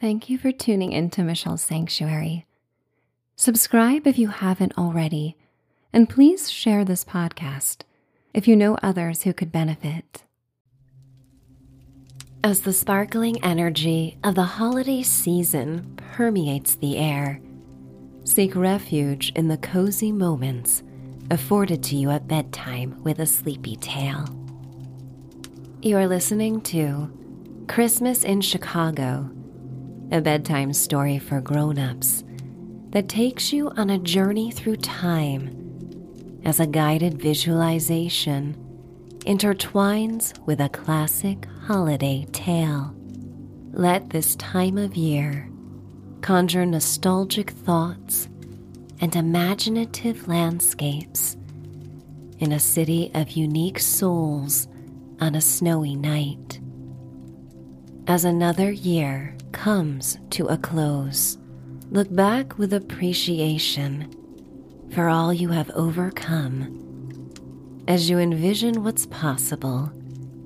Thank 0.00 0.30
you 0.30 0.38
for 0.38 0.52
tuning 0.52 0.92
into 0.92 1.24
Michelle's 1.24 1.62
Sanctuary. 1.62 2.46
Subscribe 3.34 4.06
if 4.06 4.16
you 4.16 4.28
haven't 4.28 4.78
already, 4.78 5.36
and 5.92 6.08
please 6.08 6.48
share 6.48 6.84
this 6.84 7.04
podcast 7.04 7.78
if 8.32 8.46
you 8.46 8.54
know 8.54 8.78
others 8.80 9.22
who 9.22 9.32
could 9.32 9.50
benefit. 9.50 10.22
As 12.44 12.60
the 12.60 12.72
sparkling 12.72 13.42
energy 13.44 14.18
of 14.22 14.36
the 14.36 14.44
holiday 14.44 15.02
season 15.02 15.98
permeates 16.12 16.76
the 16.76 16.96
air, 16.96 17.40
seek 18.22 18.54
refuge 18.54 19.32
in 19.34 19.48
the 19.48 19.58
cozy 19.58 20.12
moments 20.12 20.84
afforded 21.32 21.82
to 21.82 21.96
you 21.96 22.10
at 22.10 22.28
bedtime 22.28 23.02
with 23.02 23.18
a 23.18 23.26
sleepy 23.26 23.74
tale. 23.74 24.26
You 25.82 25.96
are 25.96 26.06
listening 26.06 26.60
to 26.62 27.10
Christmas 27.66 28.22
in 28.22 28.40
Chicago, 28.42 29.28
a 30.10 30.20
bedtime 30.20 30.72
story 30.72 31.18
for 31.18 31.40
grown-ups 31.40 32.24
that 32.90 33.08
takes 33.08 33.52
you 33.52 33.70
on 33.76 33.90
a 33.90 33.98
journey 33.98 34.50
through 34.50 34.76
time 34.76 35.54
as 36.44 36.60
a 36.60 36.66
guided 36.66 37.20
visualization 37.20 38.56
intertwines 39.26 40.38
with 40.46 40.60
a 40.60 40.68
classic 40.70 41.46
holiday 41.66 42.26
tale. 42.32 42.94
Let 43.72 44.08
this 44.08 44.34
time 44.36 44.78
of 44.78 44.96
year 44.96 45.50
conjure 46.22 46.64
nostalgic 46.64 47.50
thoughts 47.50 48.28
and 49.00 49.14
imaginative 49.14 50.26
landscapes 50.26 51.36
in 52.38 52.52
a 52.52 52.60
city 52.60 53.10
of 53.14 53.32
unique 53.32 53.78
souls 53.78 54.68
on 55.20 55.34
a 55.34 55.40
snowy 55.40 55.94
night. 55.94 56.60
As 58.06 58.24
another 58.24 58.70
year 58.70 59.36
comes 59.52 60.18
to 60.30 60.46
a 60.46 60.58
close, 60.58 61.38
look 61.90 62.14
back 62.14 62.58
with 62.58 62.72
appreciation 62.72 64.14
for 64.92 65.08
all 65.08 65.32
you 65.32 65.48
have 65.48 65.70
overcome 65.70 67.32
as 67.86 68.10
you 68.10 68.18
envision 68.18 68.84
what's 68.84 69.06
possible 69.06 69.90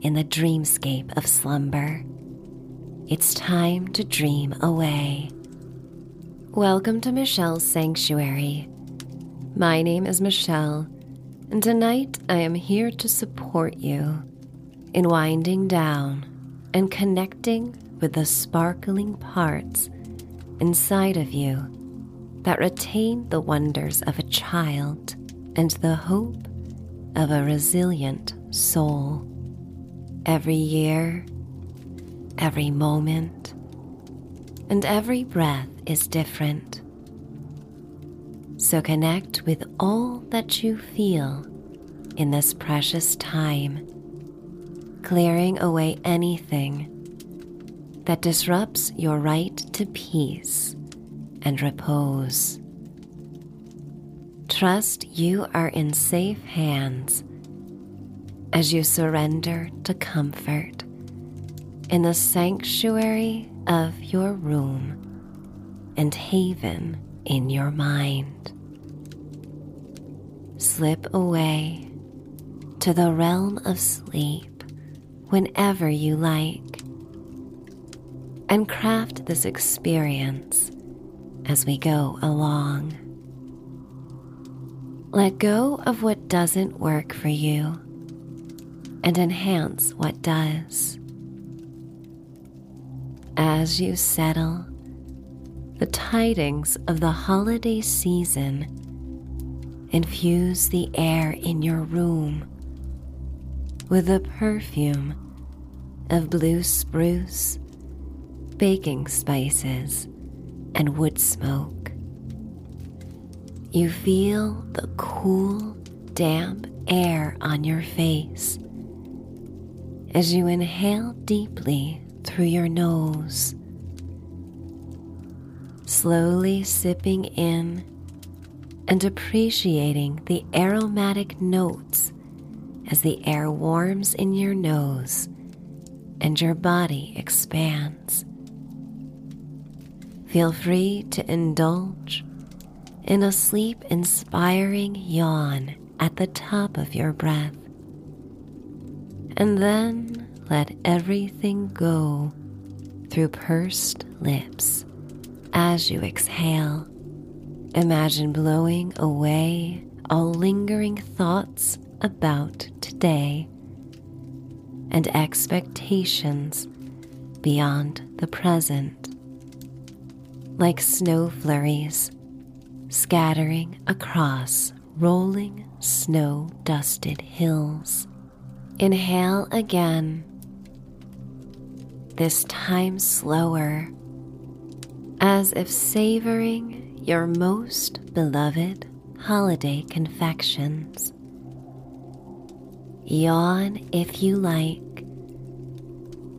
in 0.03 0.15
the 0.15 0.25
dreamscape 0.25 1.17
of 1.17 1.27
slumber. 1.27 2.05
It's 3.09 3.35
time 3.35 3.89
to 3.89 4.05
dream 4.05 4.55
away. 4.61 5.31
Welcome 6.51 7.01
to 7.03 7.13
Michelle's 7.13 7.67
Sanctuary. 7.67 8.69
My 9.57 9.83
name 9.83 10.07
is 10.07 10.21
Michelle, 10.21 10.87
and 11.51 11.63
tonight 11.63 12.19
I 12.29 12.37
am 12.37 12.55
here 12.55 12.91
to 12.91 13.09
support 13.09 13.77
you 13.77 14.23
in 14.95 15.09
winding 15.09 15.69
down 15.69 16.27
and 16.75 16.91
connecting 16.91 17.77
with 18.03 18.13
the 18.15 18.27
sparkling 18.27 19.15
parts 19.15 19.89
inside 20.59 21.17
of 21.17 21.33
you 21.33 21.65
that 22.43 22.59
retain 22.59 23.27
the 23.29 23.41
wonders 23.41 24.03
of 24.03 24.19
a 24.19 24.25
child 24.25 25.15
and 25.55 25.71
the 25.71 25.95
hope 25.95 26.49
of 27.15 27.31
a 27.31 27.45
resilient 27.45 28.35
soul. 28.51 29.25
Every 30.27 30.57
year, 30.57 31.25
every 32.39 32.71
moment, 32.71 33.55
and 34.69 34.85
every 34.85 35.23
breath 35.23 35.69
is 35.87 36.09
different. 36.09 36.83
So 38.57 38.83
connect 38.83 39.43
with 39.43 39.63
all 39.79 40.19
that 40.31 40.65
you 40.65 40.77
feel 40.77 41.47
in 42.17 42.33
this 42.33 42.53
precious 42.53 43.15
time, 43.17 43.87
clearing 45.05 45.61
away 45.61 45.99
anything 46.05 46.92
that 48.05 48.23
disrupts 48.23 48.93
your 48.97 49.19
right 49.19 49.57
to 49.75 49.87
peace 49.87 50.75
and 51.43 51.61
repose. 51.61 52.61
Trust 54.49 55.07
you 55.07 55.47
are 55.55 55.69
in 55.69 55.93
safe 55.93 56.43
hands 56.45 57.25
as 58.53 58.73
you 58.73 58.83
surrender 58.83 59.71
to 59.85 59.95
comfort 59.95 60.83
in 61.89 62.03
the 62.03 62.15
sanctuary 62.15 63.51
of 63.67 63.99
your 64.03 64.33
room 64.35 64.99
and 65.97 66.15
haven 66.15 67.01
in 67.25 67.51
your 67.51 67.71
mind. 67.71 68.53
Slip 70.59 71.13
away 71.15 71.89
to 72.81 72.93
the 72.93 73.13
realm 73.13 73.59
of 73.65 73.79
sleep 73.79 74.65
whenever 75.29 75.89
you 75.89 76.17
like 76.17 76.82
and 78.53 78.69
craft 78.69 79.25
this 79.25 79.47
experience 79.47 80.71
as 81.47 81.65
we 81.65 81.79
go 81.79 82.19
along. 82.21 82.93
Let 85.11 85.39
go 85.39 85.81
of 85.87 86.03
what 86.03 86.29
doesn't 86.29 86.79
work 86.79 87.15
for 87.15 87.29
you 87.29 87.81
and 89.03 89.17
enhance 89.17 89.95
what 89.95 90.21
does. 90.21 90.99
As 93.39 93.81
you 93.81 93.97
settle, 93.97 94.67
the 95.79 95.87
tidings 95.87 96.77
of 96.89 97.01
the 97.01 97.11
holiday 97.11 97.81
season 97.81 99.89
infuse 99.93 100.69
the 100.69 100.91
air 100.93 101.31
in 101.31 101.63
your 101.63 101.81
room 101.81 102.47
with 103.89 104.09
the 104.09 104.21
perfume 104.21 105.15
of 106.11 106.29
blue 106.29 106.63
spruce 106.63 107.59
baking 108.63 109.09
spices, 109.09 110.05
and 110.77 110.97
wood 110.97 111.19
smoke. 111.19 111.91
You 113.73 113.91
feel 113.91 114.53
the 114.71 114.87
cool, 114.97 115.73
damp 116.15 116.69
air 116.87 117.37
on 117.41 117.65
your 117.65 117.83
face 117.83 118.61
as 120.15 120.33
you 120.33 120.47
inhale 120.47 121.11
deeply 121.25 122.03
through 122.23 122.45
your 122.45 122.69
nose, 122.69 123.57
slowly 125.85 126.63
sipping 126.63 127.25
in 127.25 127.83
and 128.87 129.03
appreciating 129.03 130.23
the 130.27 130.45
aromatic 130.55 131.41
notes 131.41 132.13
as 132.93 133.01
the 133.01 133.27
air 133.27 133.51
warms 133.51 134.15
in 134.15 134.35
your 134.35 134.55
nose 134.55 135.29
and 136.21 136.41
your 136.41 136.55
body 136.55 137.13
expands. 137.17 138.25
Feel 140.33 140.51
free 140.51 141.05
to 141.11 141.31
indulge 141.31 142.25
in 143.05 143.23
a 143.23 143.31
sleep 143.31 143.85
inspiring 143.91 144.95
yawn 144.95 145.75
at 146.01 146.17
the 146.17 146.27
top 146.27 146.79
of 146.79 146.95
your 146.95 147.13
breath. 147.13 147.55
And 149.37 149.59
then 149.59 150.27
let 150.49 150.75
everything 150.87 151.69
go 151.69 152.33
through 153.11 153.29
pursed 153.29 154.07
lips 154.23 154.87
as 155.53 155.91
you 155.91 156.01
exhale. 156.01 156.87
Imagine 157.75 158.33
blowing 158.33 158.95
away 158.97 159.85
all 160.09 160.33
lingering 160.33 160.97
thoughts 160.97 161.79
about 162.01 162.59
today 162.81 163.47
and 164.93 165.15
expectations 165.15 166.67
beyond 167.43 168.01
the 168.17 168.27
present 168.27 169.02
like 170.59 170.81
snow 170.81 171.31
flurries 171.31 172.11
scattering 172.93 173.81
across 173.87 174.75
rolling 174.99 175.67
snow 175.81 176.51
dusted 176.63 177.21
hills. 177.23 178.07
Inhale 178.79 179.49
again, 179.51 180.25
this 182.17 182.45
time 182.45 182.99
slower, 182.99 183.91
as 185.21 185.53
if 185.53 185.71
savoring 185.71 186.99
your 187.03 187.27
most 187.27 188.13
beloved 188.13 188.87
holiday 189.19 189.83
confections. 189.89 191.15
Yawn 193.05 193.89
if 193.93 194.23
you 194.23 194.37
like, 194.37 195.05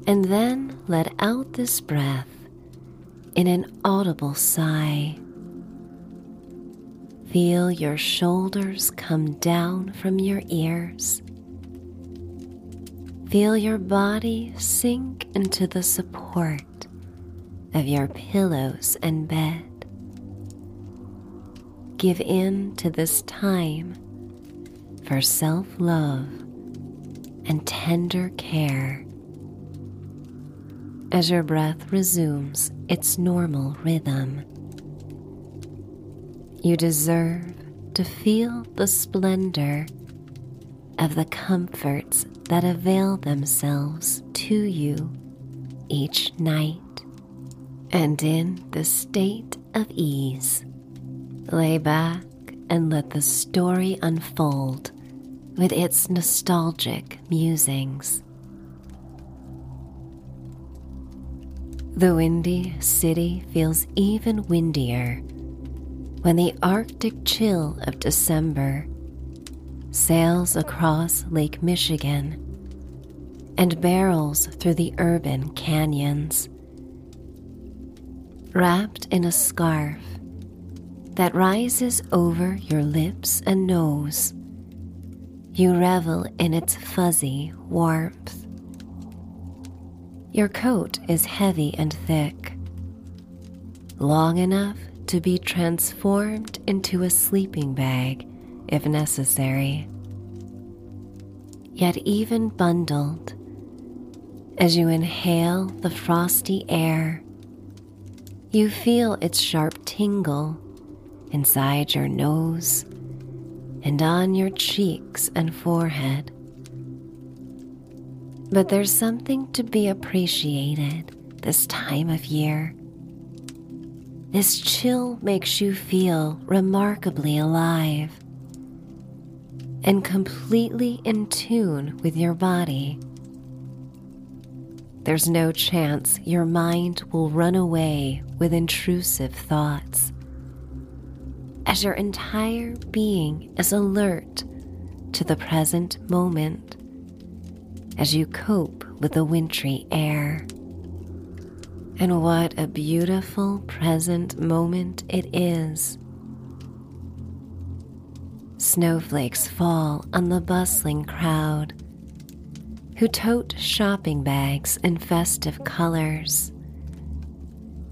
and 0.06 0.26
then 0.26 0.78
let 0.88 1.12
out 1.20 1.54
this 1.54 1.82
breath 1.82 2.28
in 3.36 3.48
an 3.48 3.80
audible 3.84 4.34
sigh. 4.36 5.18
Feel 7.32 7.72
your 7.72 7.98
shoulders 7.98 8.92
come 8.92 9.34
down 9.40 9.92
from 9.94 10.20
your 10.20 10.42
ears. 10.50 11.22
Feel 13.30 13.58
your 13.58 13.80
body 13.80 14.54
sink 14.58 15.26
into 15.34 15.66
the 15.66 15.82
support 15.82 16.86
of 17.74 17.88
your 17.88 18.08
pillows 18.08 18.96
and 19.02 19.28
bed. 19.28 19.86
Give 21.98 22.22
in 22.22 22.76
to 22.76 22.92
this 22.92 23.24
time 23.24 23.96
for 25.08 25.22
self 25.22 25.66
love 25.80 26.28
and 27.46 27.66
tender 27.66 28.30
care 28.38 29.06
as 31.14 31.30
your 31.30 31.44
breath 31.44 31.92
resumes 31.92 32.72
its 32.90 33.20
normal 33.20 33.78
rhythm. 33.84 34.44
You 36.64 36.76
deserve 36.76 37.54
to 37.94 38.04
feel 38.04 38.64
the 38.74 38.88
splendor 38.88 39.86
of 40.98 41.14
the 41.14 41.26
comforts 41.26 42.26
that 42.50 42.64
avail 42.64 43.18
themselves 43.18 44.24
to 44.34 44.56
you 44.56 45.12
each 45.88 46.34
night. 46.40 46.80
And 47.92 48.22
in 48.24 48.66
the 48.72 48.84
state 48.84 49.58
of 49.76 49.86
ease, 49.92 50.66
lay 51.52 51.78
back 51.78 52.24
and 52.72 52.92
let 52.92 53.12
the 53.12 53.22
story 53.22 54.00
unfold 54.02 54.92
with 55.58 55.72
its 55.72 56.10
nostalgic 56.10 57.20
musings. 57.30 58.23
The 61.96 62.16
windy 62.16 62.74
city 62.80 63.46
feels 63.54 63.86
even 63.96 64.42
windier 64.48 65.22
when 66.24 66.38
the 66.38 66.56
Arctic 66.64 67.14
chill 67.24 67.78
of 67.86 68.00
December 68.00 68.88
sails 69.92 70.56
across 70.56 71.24
Lake 71.30 71.62
Michigan 71.62 72.40
and 73.60 73.80
barrels 73.80 74.48
through 74.48 74.74
the 74.74 74.92
urban 74.98 75.52
canyons. 75.54 76.50
Wrapped 78.54 79.06
in 79.12 79.24
a 79.24 79.32
scarf 79.32 80.02
that 81.12 81.36
rises 81.36 82.02
over 82.12 82.56
your 82.56 82.82
lips 82.82 83.44
and 83.46 83.68
nose, 83.68 84.34
you 85.54 85.78
revel 85.78 86.26
in 86.40 86.56
its 86.56 86.76
fuzzy 86.76 87.54
warmth. 87.70 88.43
Your 90.34 90.50
coat 90.50 90.98
is 91.08 91.26
heavy 91.26 91.76
and 91.78 91.94
thick, 91.94 92.54
long 94.00 94.40
enough 94.40 94.78
to 95.06 95.22
be 95.22 95.38
transformed 95.38 96.58
into 96.66 97.04
a 97.04 97.12
sleeping 97.12 97.76
bag 97.76 98.28
if 98.68 98.88
necessary. 98.88 99.88
Yet, 101.72 101.98
even 101.98 102.50
bundled, 102.50 103.36
as 104.58 104.76
you 104.76 104.88
inhale 104.88 105.66
the 105.66 105.92
frosty 105.92 106.66
air, 106.68 107.22
you 108.50 108.72
feel 108.72 109.14
its 109.22 109.40
sharp 109.40 109.86
tingle 109.86 110.60
inside 111.30 111.94
your 111.94 112.08
nose 112.08 112.86
and 113.84 114.02
on 114.02 114.34
your 114.34 114.50
cheeks 114.50 115.30
and 115.36 115.54
forehead. 115.54 116.32
But 118.54 118.70
there's 118.70 118.92
something 118.92 119.52
to 119.54 119.64
be 119.64 119.88
appreciated 119.88 121.42
this 121.42 121.66
time 121.66 122.12
of 122.12 122.24
year. 122.26 122.76
This 124.30 124.60
chill 124.60 125.18
makes 125.24 125.60
you 125.60 125.74
feel 125.74 126.40
remarkably 126.46 127.40
alive 127.40 128.12
and 129.84 130.06
completely 130.06 131.02
in 131.04 131.26
tune 131.30 131.98
with 132.04 132.16
your 132.16 132.36
body. 132.36 133.00
There's 135.02 135.28
no 135.28 135.52
chance 135.52 136.20
your 136.20 136.46
mind 136.46 137.02
will 137.12 137.32
run 137.32 137.56
away 137.56 138.22
with 138.38 138.54
intrusive 138.54 139.34
thoughts, 139.34 140.14
as 141.66 141.84
your 141.84 141.94
entire 141.94 142.76
being 142.92 143.52
is 143.58 143.74
alert 143.74 144.44
to 145.14 145.24
the 145.24 145.38
present 145.38 146.08
moment 146.08 146.76
as 147.98 148.16
you 148.16 148.26
cope 148.26 148.86
with 149.00 149.14
the 149.14 149.24
wintry 149.24 149.86
air. 149.92 150.46
And 152.00 152.22
what 152.22 152.58
a 152.58 152.68
beautiful 152.68 153.60
present 153.68 154.40
moment 154.40 155.04
it 155.10 155.34
is. 155.34 155.98
Snowflakes 158.58 159.48
fall 159.48 160.06
on 160.14 160.30
the 160.30 160.42
bustling 160.42 161.06
crowd 161.06 161.74
who 162.98 163.08
tote 163.08 163.54
shopping 163.58 164.24
bags 164.24 164.78
in 164.78 164.98
festive 164.98 165.64
colors. 165.64 166.52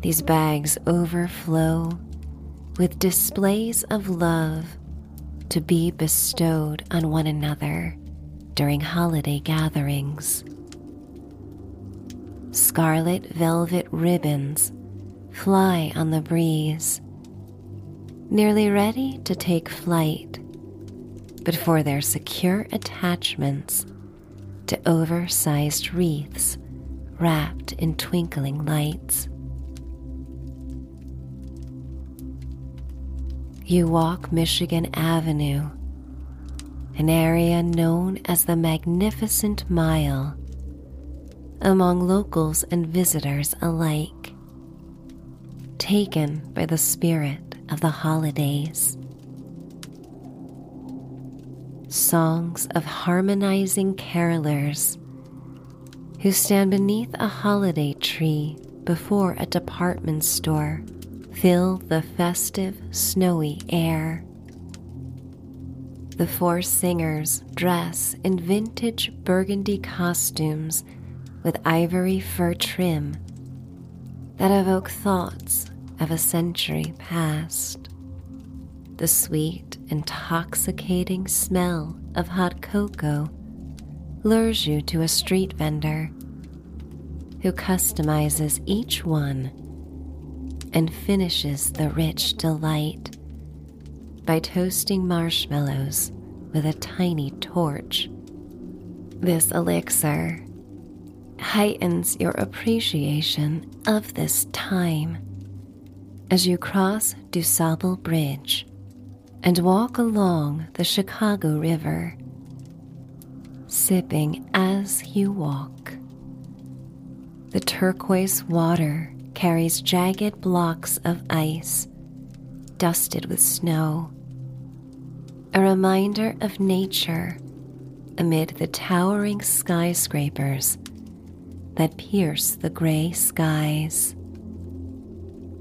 These 0.01 0.21
bags 0.21 0.77
overflow 0.87 1.99
with 2.77 2.99
displays 2.99 3.83
of 3.83 4.09
love 4.09 4.65
to 5.49 5.61
be 5.61 5.91
bestowed 5.91 6.83
on 6.91 7.09
one 7.09 7.27
another 7.27 7.97
during 8.53 8.81
holiday 8.81 9.39
gatherings. 9.39 10.43
Scarlet 12.51 13.27
velvet 13.27 13.87
ribbons 13.91 14.71
fly 15.31 15.91
on 15.95 16.11
the 16.11 16.21
breeze, 16.21 16.99
nearly 18.29 18.69
ready 18.69 19.19
to 19.23 19.35
take 19.35 19.69
flight, 19.69 20.39
but 21.43 21.55
for 21.55 21.81
their 21.81 22.01
secure 22.01 22.67
attachments 22.71 23.85
to 24.67 24.79
oversized 24.87 25.93
wreaths 25.93 26.57
wrapped 27.19 27.71
in 27.73 27.95
twinkling 27.95 28.65
lights. 28.65 29.27
You 33.65 33.87
walk 33.87 34.31
Michigan 34.33 34.89
Avenue 34.93 35.69
an 36.97 37.09
area 37.09 37.63
known 37.63 38.19
as 38.25 38.45
the 38.45 38.55
Magnificent 38.55 39.69
Mile 39.69 40.35
among 41.61 42.07
locals 42.07 42.63
and 42.63 42.87
visitors 42.87 43.53
alike, 43.61 44.33
taken 45.77 46.41
by 46.53 46.65
the 46.65 46.77
spirit 46.77 47.55
of 47.69 47.81
the 47.81 47.89
holidays. 47.89 48.97
Songs 51.87 52.67
of 52.73 52.83
harmonizing 52.83 53.95
carolers 53.95 54.97
who 56.21 56.31
stand 56.31 56.71
beneath 56.71 57.13
a 57.15 57.27
holiday 57.27 57.93
tree 57.93 58.57
before 58.83 59.35
a 59.37 59.45
department 59.45 60.23
store 60.23 60.83
fill 61.33 61.77
the 61.77 62.01
festive, 62.01 62.79
snowy 62.91 63.59
air. 63.69 64.23
The 66.17 66.27
four 66.27 66.61
singers 66.61 67.41
dress 67.55 68.15
in 68.23 68.37
vintage 68.37 69.11
burgundy 69.23 69.79
costumes 69.79 70.83
with 71.43 71.59
ivory 71.65 72.19
fur 72.19 72.53
trim 72.53 73.17
that 74.37 74.51
evoke 74.51 74.89
thoughts 74.89 75.71
of 75.99 76.11
a 76.11 76.17
century 76.17 76.93
past. 76.97 77.89
The 78.97 79.07
sweet, 79.07 79.77
intoxicating 79.87 81.27
smell 81.27 81.97
of 82.15 82.27
hot 82.27 82.61
cocoa 82.61 83.29
lures 84.23 84.67
you 84.67 84.81
to 84.83 85.01
a 85.01 85.07
street 85.07 85.53
vendor 85.53 86.11
who 87.41 87.51
customizes 87.51 88.61
each 88.67 89.03
one 89.03 89.51
and 90.73 90.93
finishes 90.93 91.71
the 91.71 91.89
rich 91.89 92.35
delight 92.35 93.17
by 94.25 94.39
toasting 94.39 95.07
marshmallows 95.07 96.11
with 96.53 96.65
a 96.65 96.73
tiny 96.73 97.31
torch. 97.31 98.09
This 99.19 99.51
elixir 99.51 100.43
heightens 101.39 102.17
your 102.19 102.31
appreciation 102.31 103.69
of 103.87 104.13
this 104.13 104.45
time 104.51 105.17
as 106.29 106.47
you 106.47 106.57
cross 106.57 107.15
DuSable 107.31 108.01
Bridge 108.01 108.67
and 109.43 109.57
walk 109.59 109.97
along 109.97 110.67
the 110.73 110.83
Chicago 110.83 111.57
River, 111.59 112.15
sipping 113.67 114.49
as 114.53 115.03
you 115.15 115.31
walk. 115.31 115.93
The 117.49 117.59
turquoise 117.59 118.43
water 118.43 119.13
carries 119.33 119.81
jagged 119.81 120.39
blocks 120.39 120.97
of 121.03 121.21
ice 121.29 121.87
dusted 122.81 123.25
with 123.25 123.39
snow. 123.39 124.09
A 125.53 125.61
reminder 125.61 126.33
of 126.41 126.59
nature 126.59 127.37
amid 128.17 128.49
the 128.57 128.65
towering 128.65 129.39
skyscrapers 129.39 130.79
that 131.75 131.95
pierce 131.97 132.55
the 132.55 132.71
gray 132.71 133.11
skies. 133.11 134.15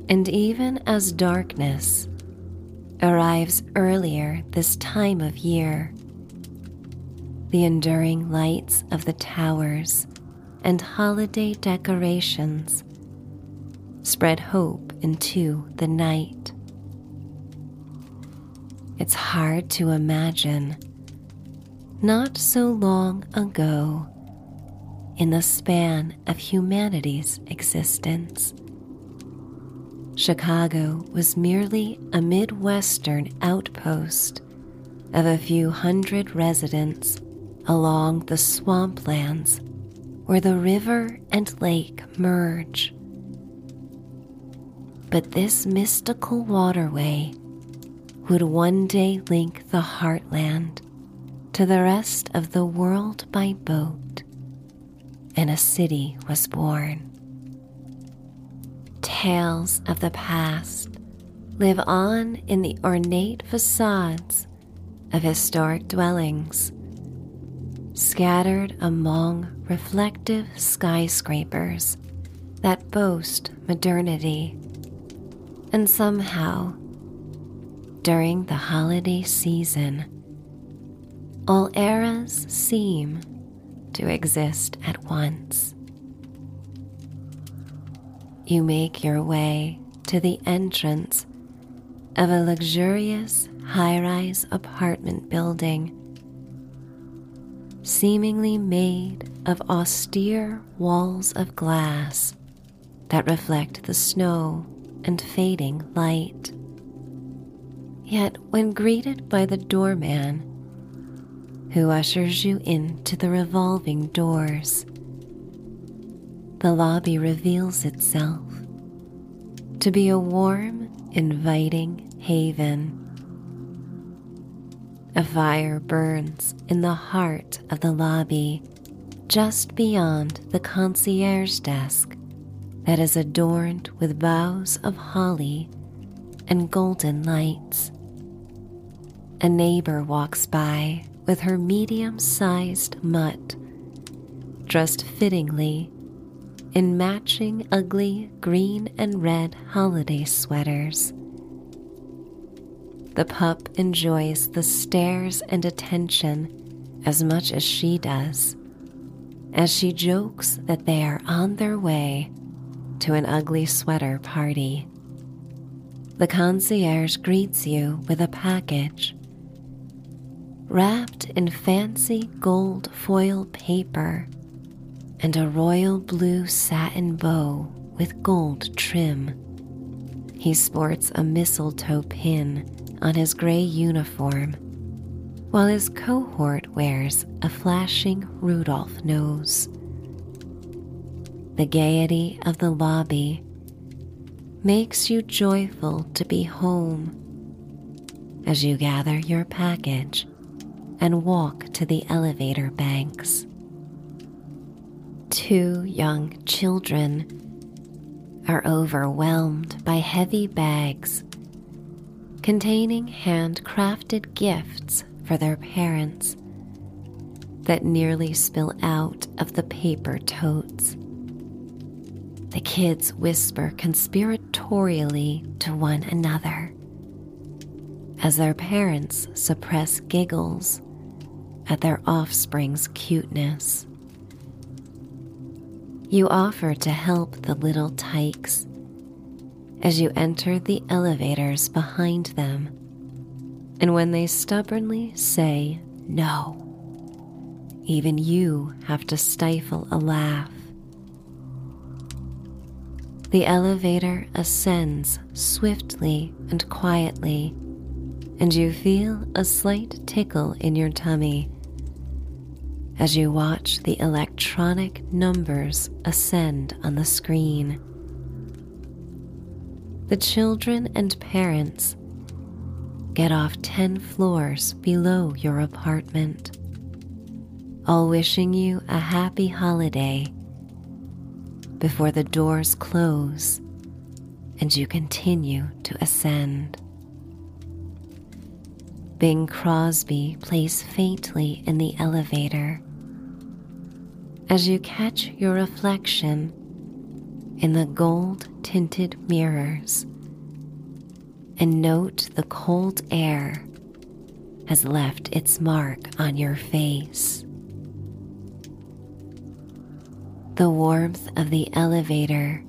And 0.08 0.30
even 0.30 0.78
as 0.86 1.12
darkness 1.12 2.08
arrives 3.02 3.64
earlier 3.76 4.42
this 4.52 4.76
time 4.76 5.20
of 5.20 5.36
year, 5.36 5.92
the 7.50 7.66
enduring 7.66 8.30
lights 8.30 8.82
of 8.92 9.04
the 9.04 9.12
towers 9.12 10.06
and 10.64 10.80
holiday 10.80 11.52
decorations 11.52 12.82
spread 14.04 14.40
hope 14.40 14.94
into 15.02 15.68
the 15.76 15.86
night. 15.86 16.52
It's 19.00 19.14
hard 19.14 19.70
to 19.70 19.92
imagine. 19.92 20.76
Not 22.02 22.36
so 22.36 22.66
long 22.68 23.24
ago, 23.32 24.06
in 25.16 25.30
the 25.30 25.40
span 25.40 26.14
of 26.26 26.36
humanity's 26.36 27.40
existence. 27.46 28.52
Chicago 30.16 31.02
was 31.12 31.34
merely 31.34 31.98
a 32.12 32.20
Midwestern 32.20 33.30
outpost 33.40 34.42
of 35.14 35.24
a 35.24 35.38
few 35.38 35.70
hundred 35.70 36.34
residents 36.34 37.16
along 37.64 38.26
the 38.26 38.34
swamplands 38.34 39.60
where 40.26 40.42
the 40.42 40.58
river 40.58 41.18
and 41.32 41.58
lake 41.62 42.02
merge. 42.18 42.94
But 45.08 45.32
this 45.32 45.64
mystical 45.64 46.44
waterway 46.44 47.32
would 48.30 48.42
one 48.42 48.86
day 48.86 49.20
link 49.28 49.68
the 49.72 49.80
heartland 49.80 50.80
to 51.52 51.66
the 51.66 51.82
rest 51.82 52.30
of 52.32 52.52
the 52.52 52.64
world 52.64 53.26
by 53.32 53.52
boat, 53.52 54.22
and 55.34 55.50
a 55.50 55.56
city 55.56 56.16
was 56.28 56.46
born. 56.46 57.10
Tales 59.02 59.82
of 59.88 59.98
the 59.98 60.12
past 60.12 60.90
live 61.58 61.80
on 61.88 62.36
in 62.46 62.62
the 62.62 62.78
ornate 62.84 63.42
facades 63.48 64.46
of 65.12 65.22
historic 65.22 65.88
dwellings, 65.88 66.70
scattered 67.94 68.76
among 68.80 69.48
reflective 69.68 70.46
skyscrapers 70.54 71.96
that 72.62 72.92
boast 72.92 73.50
modernity. 73.66 74.56
And 75.72 75.90
somehow, 75.90 76.74
during 78.02 78.44
the 78.46 78.54
holiday 78.54 79.22
season, 79.22 80.04
all 81.46 81.70
eras 81.74 82.46
seem 82.48 83.20
to 83.92 84.06
exist 84.08 84.78
at 84.86 85.02
once. 85.04 85.74
You 88.46 88.62
make 88.62 89.04
your 89.04 89.22
way 89.22 89.78
to 90.06 90.18
the 90.18 90.40
entrance 90.46 91.26
of 92.16 92.30
a 92.30 92.42
luxurious 92.42 93.48
high 93.66 94.00
rise 94.00 94.46
apartment 94.50 95.28
building, 95.28 95.96
seemingly 97.82 98.58
made 98.58 99.30
of 99.46 99.60
austere 99.70 100.60
walls 100.78 101.32
of 101.32 101.54
glass 101.54 102.34
that 103.08 103.28
reflect 103.30 103.84
the 103.84 103.94
snow 103.94 104.66
and 105.04 105.20
fading 105.20 105.84
light. 105.94 106.52
Yet, 108.10 108.38
when 108.50 108.72
greeted 108.72 109.28
by 109.28 109.46
the 109.46 109.56
doorman, 109.56 110.42
who 111.72 111.90
ushers 111.90 112.44
you 112.44 112.60
into 112.64 113.16
the 113.16 113.30
revolving 113.30 114.08
doors, 114.08 114.84
the 116.58 116.72
lobby 116.72 117.18
reveals 117.18 117.84
itself 117.84 118.42
to 119.78 119.92
be 119.92 120.08
a 120.08 120.18
warm, 120.18 120.90
inviting 121.12 122.12
haven. 122.18 122.98
A 125.14 125.22
fire 125.22 125.78
burns 125.78 126.56
in 126.66 126.80
the 126.80 126.94
heart 126.94 127.60
of 127.70 127.78
the 127.78 127.92
lobby, 127.92 128.60
just 129.28 129.76
beyond 129.76 130.40
the 130.50 130.58
concierge 130.58 131.60
desk 131.60 132.16
that 132.86 132.98
is 132.98 133.14
adorned 133.16 133.88
with 134.00 134.18
boughs 134.18 134.80
of 134.82 134.96
holly 134.96 135.70
and 136.48 136.68
golden 136.72 137.22
lights. 137.22 137.92
A 139.42 139.48
neighbor 139.48 140.02
walks 140.02 140.44
by 140.44 141.06
with 141.24 141.40
her 141.40 141.56
medium 141.56 142.18
sized 142.18 143.02
mutt, 143.02 143.56
dressed 144.66 145.06
fittingly 145.06 145.90
in 146.74 146.98
matching 146.98 147.66
ugly 147.72 148.30
green 148.42 148.90
and 148.98 149.22
red 149.22 149.56
holiday 149.70 150.24
sweaters. 150.24 151.14
The 153.14 153.24
pup 153.24 153.70
enjoys 153.76 154.50
the 154.50 154.62
stares 154.62 155.40
and 155.48 155.64
attention 155.64 157.02
as 157.06 157.24
much 157.24 157.50
as 157.50 157.62
she 157.62 157.96
does, 157.96 158.56
as 159.54 159.72
she 159.72 159.94
jokes 159.94 160.58
that 160.64 160.84
they 160.84 161.02
are 161.02 161.22
on 161.24 161.56
their 161.56 161.78
way 161.78 162.30
to 162.98 163.14
an 163.14 163.24
ugly 163.24 163.64
sweater 163.64 164.18
party. 164.18 164.86
The 166.18 166.26
concierge 166.26 167.16
greets 167.16 167.66
you 167.66 168.04
with 168.06 168.20
a 168.20 168.28
package. 168.28 169.16
Wrapped 170.70 171.24
in 171.30 171.50
fancy 171.50 172.30
gold 172.38 172.94
foil 172.94 173.46
paper 173.46 174.28
and 175.18 175.36
a 175.36 175.48
royal 175.48 175.98
blue 175.98 176.46
satin 176.46 177.16
bow 177.16 177.68
with 177.98 178.22
gold 178.22 178.76
trim. 178.76 179.34
He 180.38 180.54
sports 180.54 181.10
a 181.16 181.24
mistletoe 181.24 182.02
pin 182.02 182.98
on 183.02 183.16
his 183.16 183.34
gray 183.34 183.58
uniform, 183.58 184.52
while 185.50 185.66
his 185.66 185.88
cohort 185.88 186.68
wears 186.68 187.26
a 187.42 187.48
flashing 187.48 188.28
Rudolph 188.40 189.04
nose. 189.04 189.68
The 191.56 191.66
gaiety 191.66 192.38
of 192.46 192.58
the 192.58 192.70
lobby 192.70 193.42
makes 194.62 195.10
you 195.10 195.22
joyful 195.22 196.04
to 196.14 196.24
be 196.24 196.44
home 196.44 197.16
as 198.46 198.64
you 198.64 198.76
gather 198.76 199.18
your 199.18 199.44
package 199.44 200.28
and 201.00 201.24
walk 201.24 201.72
to 201.72 201.86
the 201.86 202.04
elevator 202.08 202.70
banks. 202.70 203.46
Two 205.30 205.84
young 205.84 206.42
children 206.44 207.36
are 208.48 208.66
overwhelmed 208.66 209.82
by 209.84 209.96
heavy 209.96 210.46
bags 210.46 211.24
containing 212.42 213.06
handcrafted 213.06 214.34
gifts 214.34 215.04
for 215.24 215.36
their 215.36 215.56
parents 215.56 216.36
that 217.62 217.84
nearly 217.84 218.32
spill 218.32 218.72
out 218.82 219.26
of 219.38 219.52
the 219.52 219.62
paper 219.62 220.18
totes. 220.18 220.96
The 222.50 222.60
kids 222.60 223.14
whisper 223.14 223.72
conspiratorially 223.76 225.58
to 225.60 225.74
one 225.74 226.02
another 226.02 226.74
as 228.22 228.36
their 228.36 228.54
parents 228.54 229.28
suppress 229.34 230.00
giggles 230.00 230.80
at 231.70 231.80
their 231.80 232.00
offspring's 232.06 232.88
cuteness. 232.88 233.86
You 236.08 236.28
offer 236.28 236.74
to 236.74 236.90
help 236.90 237.42
the 237.42 237.54
little 237.54 237.90
tykes 237.90 238.66
as 239.80 240.00
you 240.00 240.10
enter 240.16 240.58
the 240.58 240.82
elevators 240.90 241.68
behind 241.68 242.26
them. 242.26 242.66
And 243.80 243.94
when 243.94 244.10
they 244.10 244.26
stubbornly 244.26 245.14
say 245.14 245.80
no, 246.08 246.56
even 247.84 248.18
you 248.18 248.74
have 248.84 249.06
to 249.06 249.16
stifle 249.16 249.86
a 249.92 249.96
laugh. 249.96 250.50
The 253.30 253.46
elevator 253.46 254.26
ascends 254.34 255.20
swiftly 255.34 256.34
and 256.50 256.68
quietly, 256.68 257.54
and 258.40 258.52
you 258.52 258.72
feel 258.72 259.24
a 259.36 259.44
slight 259.44 260.04
tickle 260.08 260.56
in 260.58 260.74
your 260.74 260.90
tummy 260.90 261.48
as 263.00 263.16
you 263.16 263.32
watch 263.32 263.82
the 263.82 263.98
electronic 263.98 265.02
numbers 265.12 265.90
ascend 266.04 266.76
on 266.84 266.94
the 266.94 267.04
screen 267.04 267.80
the 270.10 270.16
children 270.16 270.88
and 270.96 271.18
parents 271.20 271.94
get 273.14 273.30
off 273.30 273.62
10 273.62 274.00
floors 274.00 274.72
below 274.74 275.32
your 275.34 275.60
apartment, 275.60 276.58
all 277.86 278.08
wishing 278.08 278.52
you 278.52 278.82
a 278.88 278.98
happy 278.98 279.46
holiday 279.46 280.26
before 281.78 282.10
the 282.10 282.24
doors 282.24 282.74
close 282.74 283.60
and 284.60 284.74
you 284.74 284.84
continue 284.88 285.64
to 285.84 285.96
ascend. 286.02 286.76
Bing 289.18 289.46
Crosby 289.46 290.38
plays 290.40 290.82
faintly 290.82 291.62
in 291.66 291.78
the 291.78 291.94
elevator 292.00 292.80
as 294.50 294.66
you 294.66 294.80
catch 294.80 295.28
your 295.28 295.54
reflection 295.54 296.52
in 297.60 297.72
the 297.72 297.86
gold 297.86 298.48
tinted 298.64 299.16
mirrors 299.28 300.02
and 301.58 301.80
note 301.80 302.28
the 302.34 302.42
cold 302.42 303.00
air 303.12 303.64
has 304.66 304.84
left 304.84 305.28
its 305.28 305.60
mark 305.60 306.00
on 306.18 306.36
your 306.36 306.56
face. 306.56 307.44
The 310.56 310.68
warmth 310.68 311.28
of 311.38 311.50
the 311.50 311.72
elevator 311.74 312.64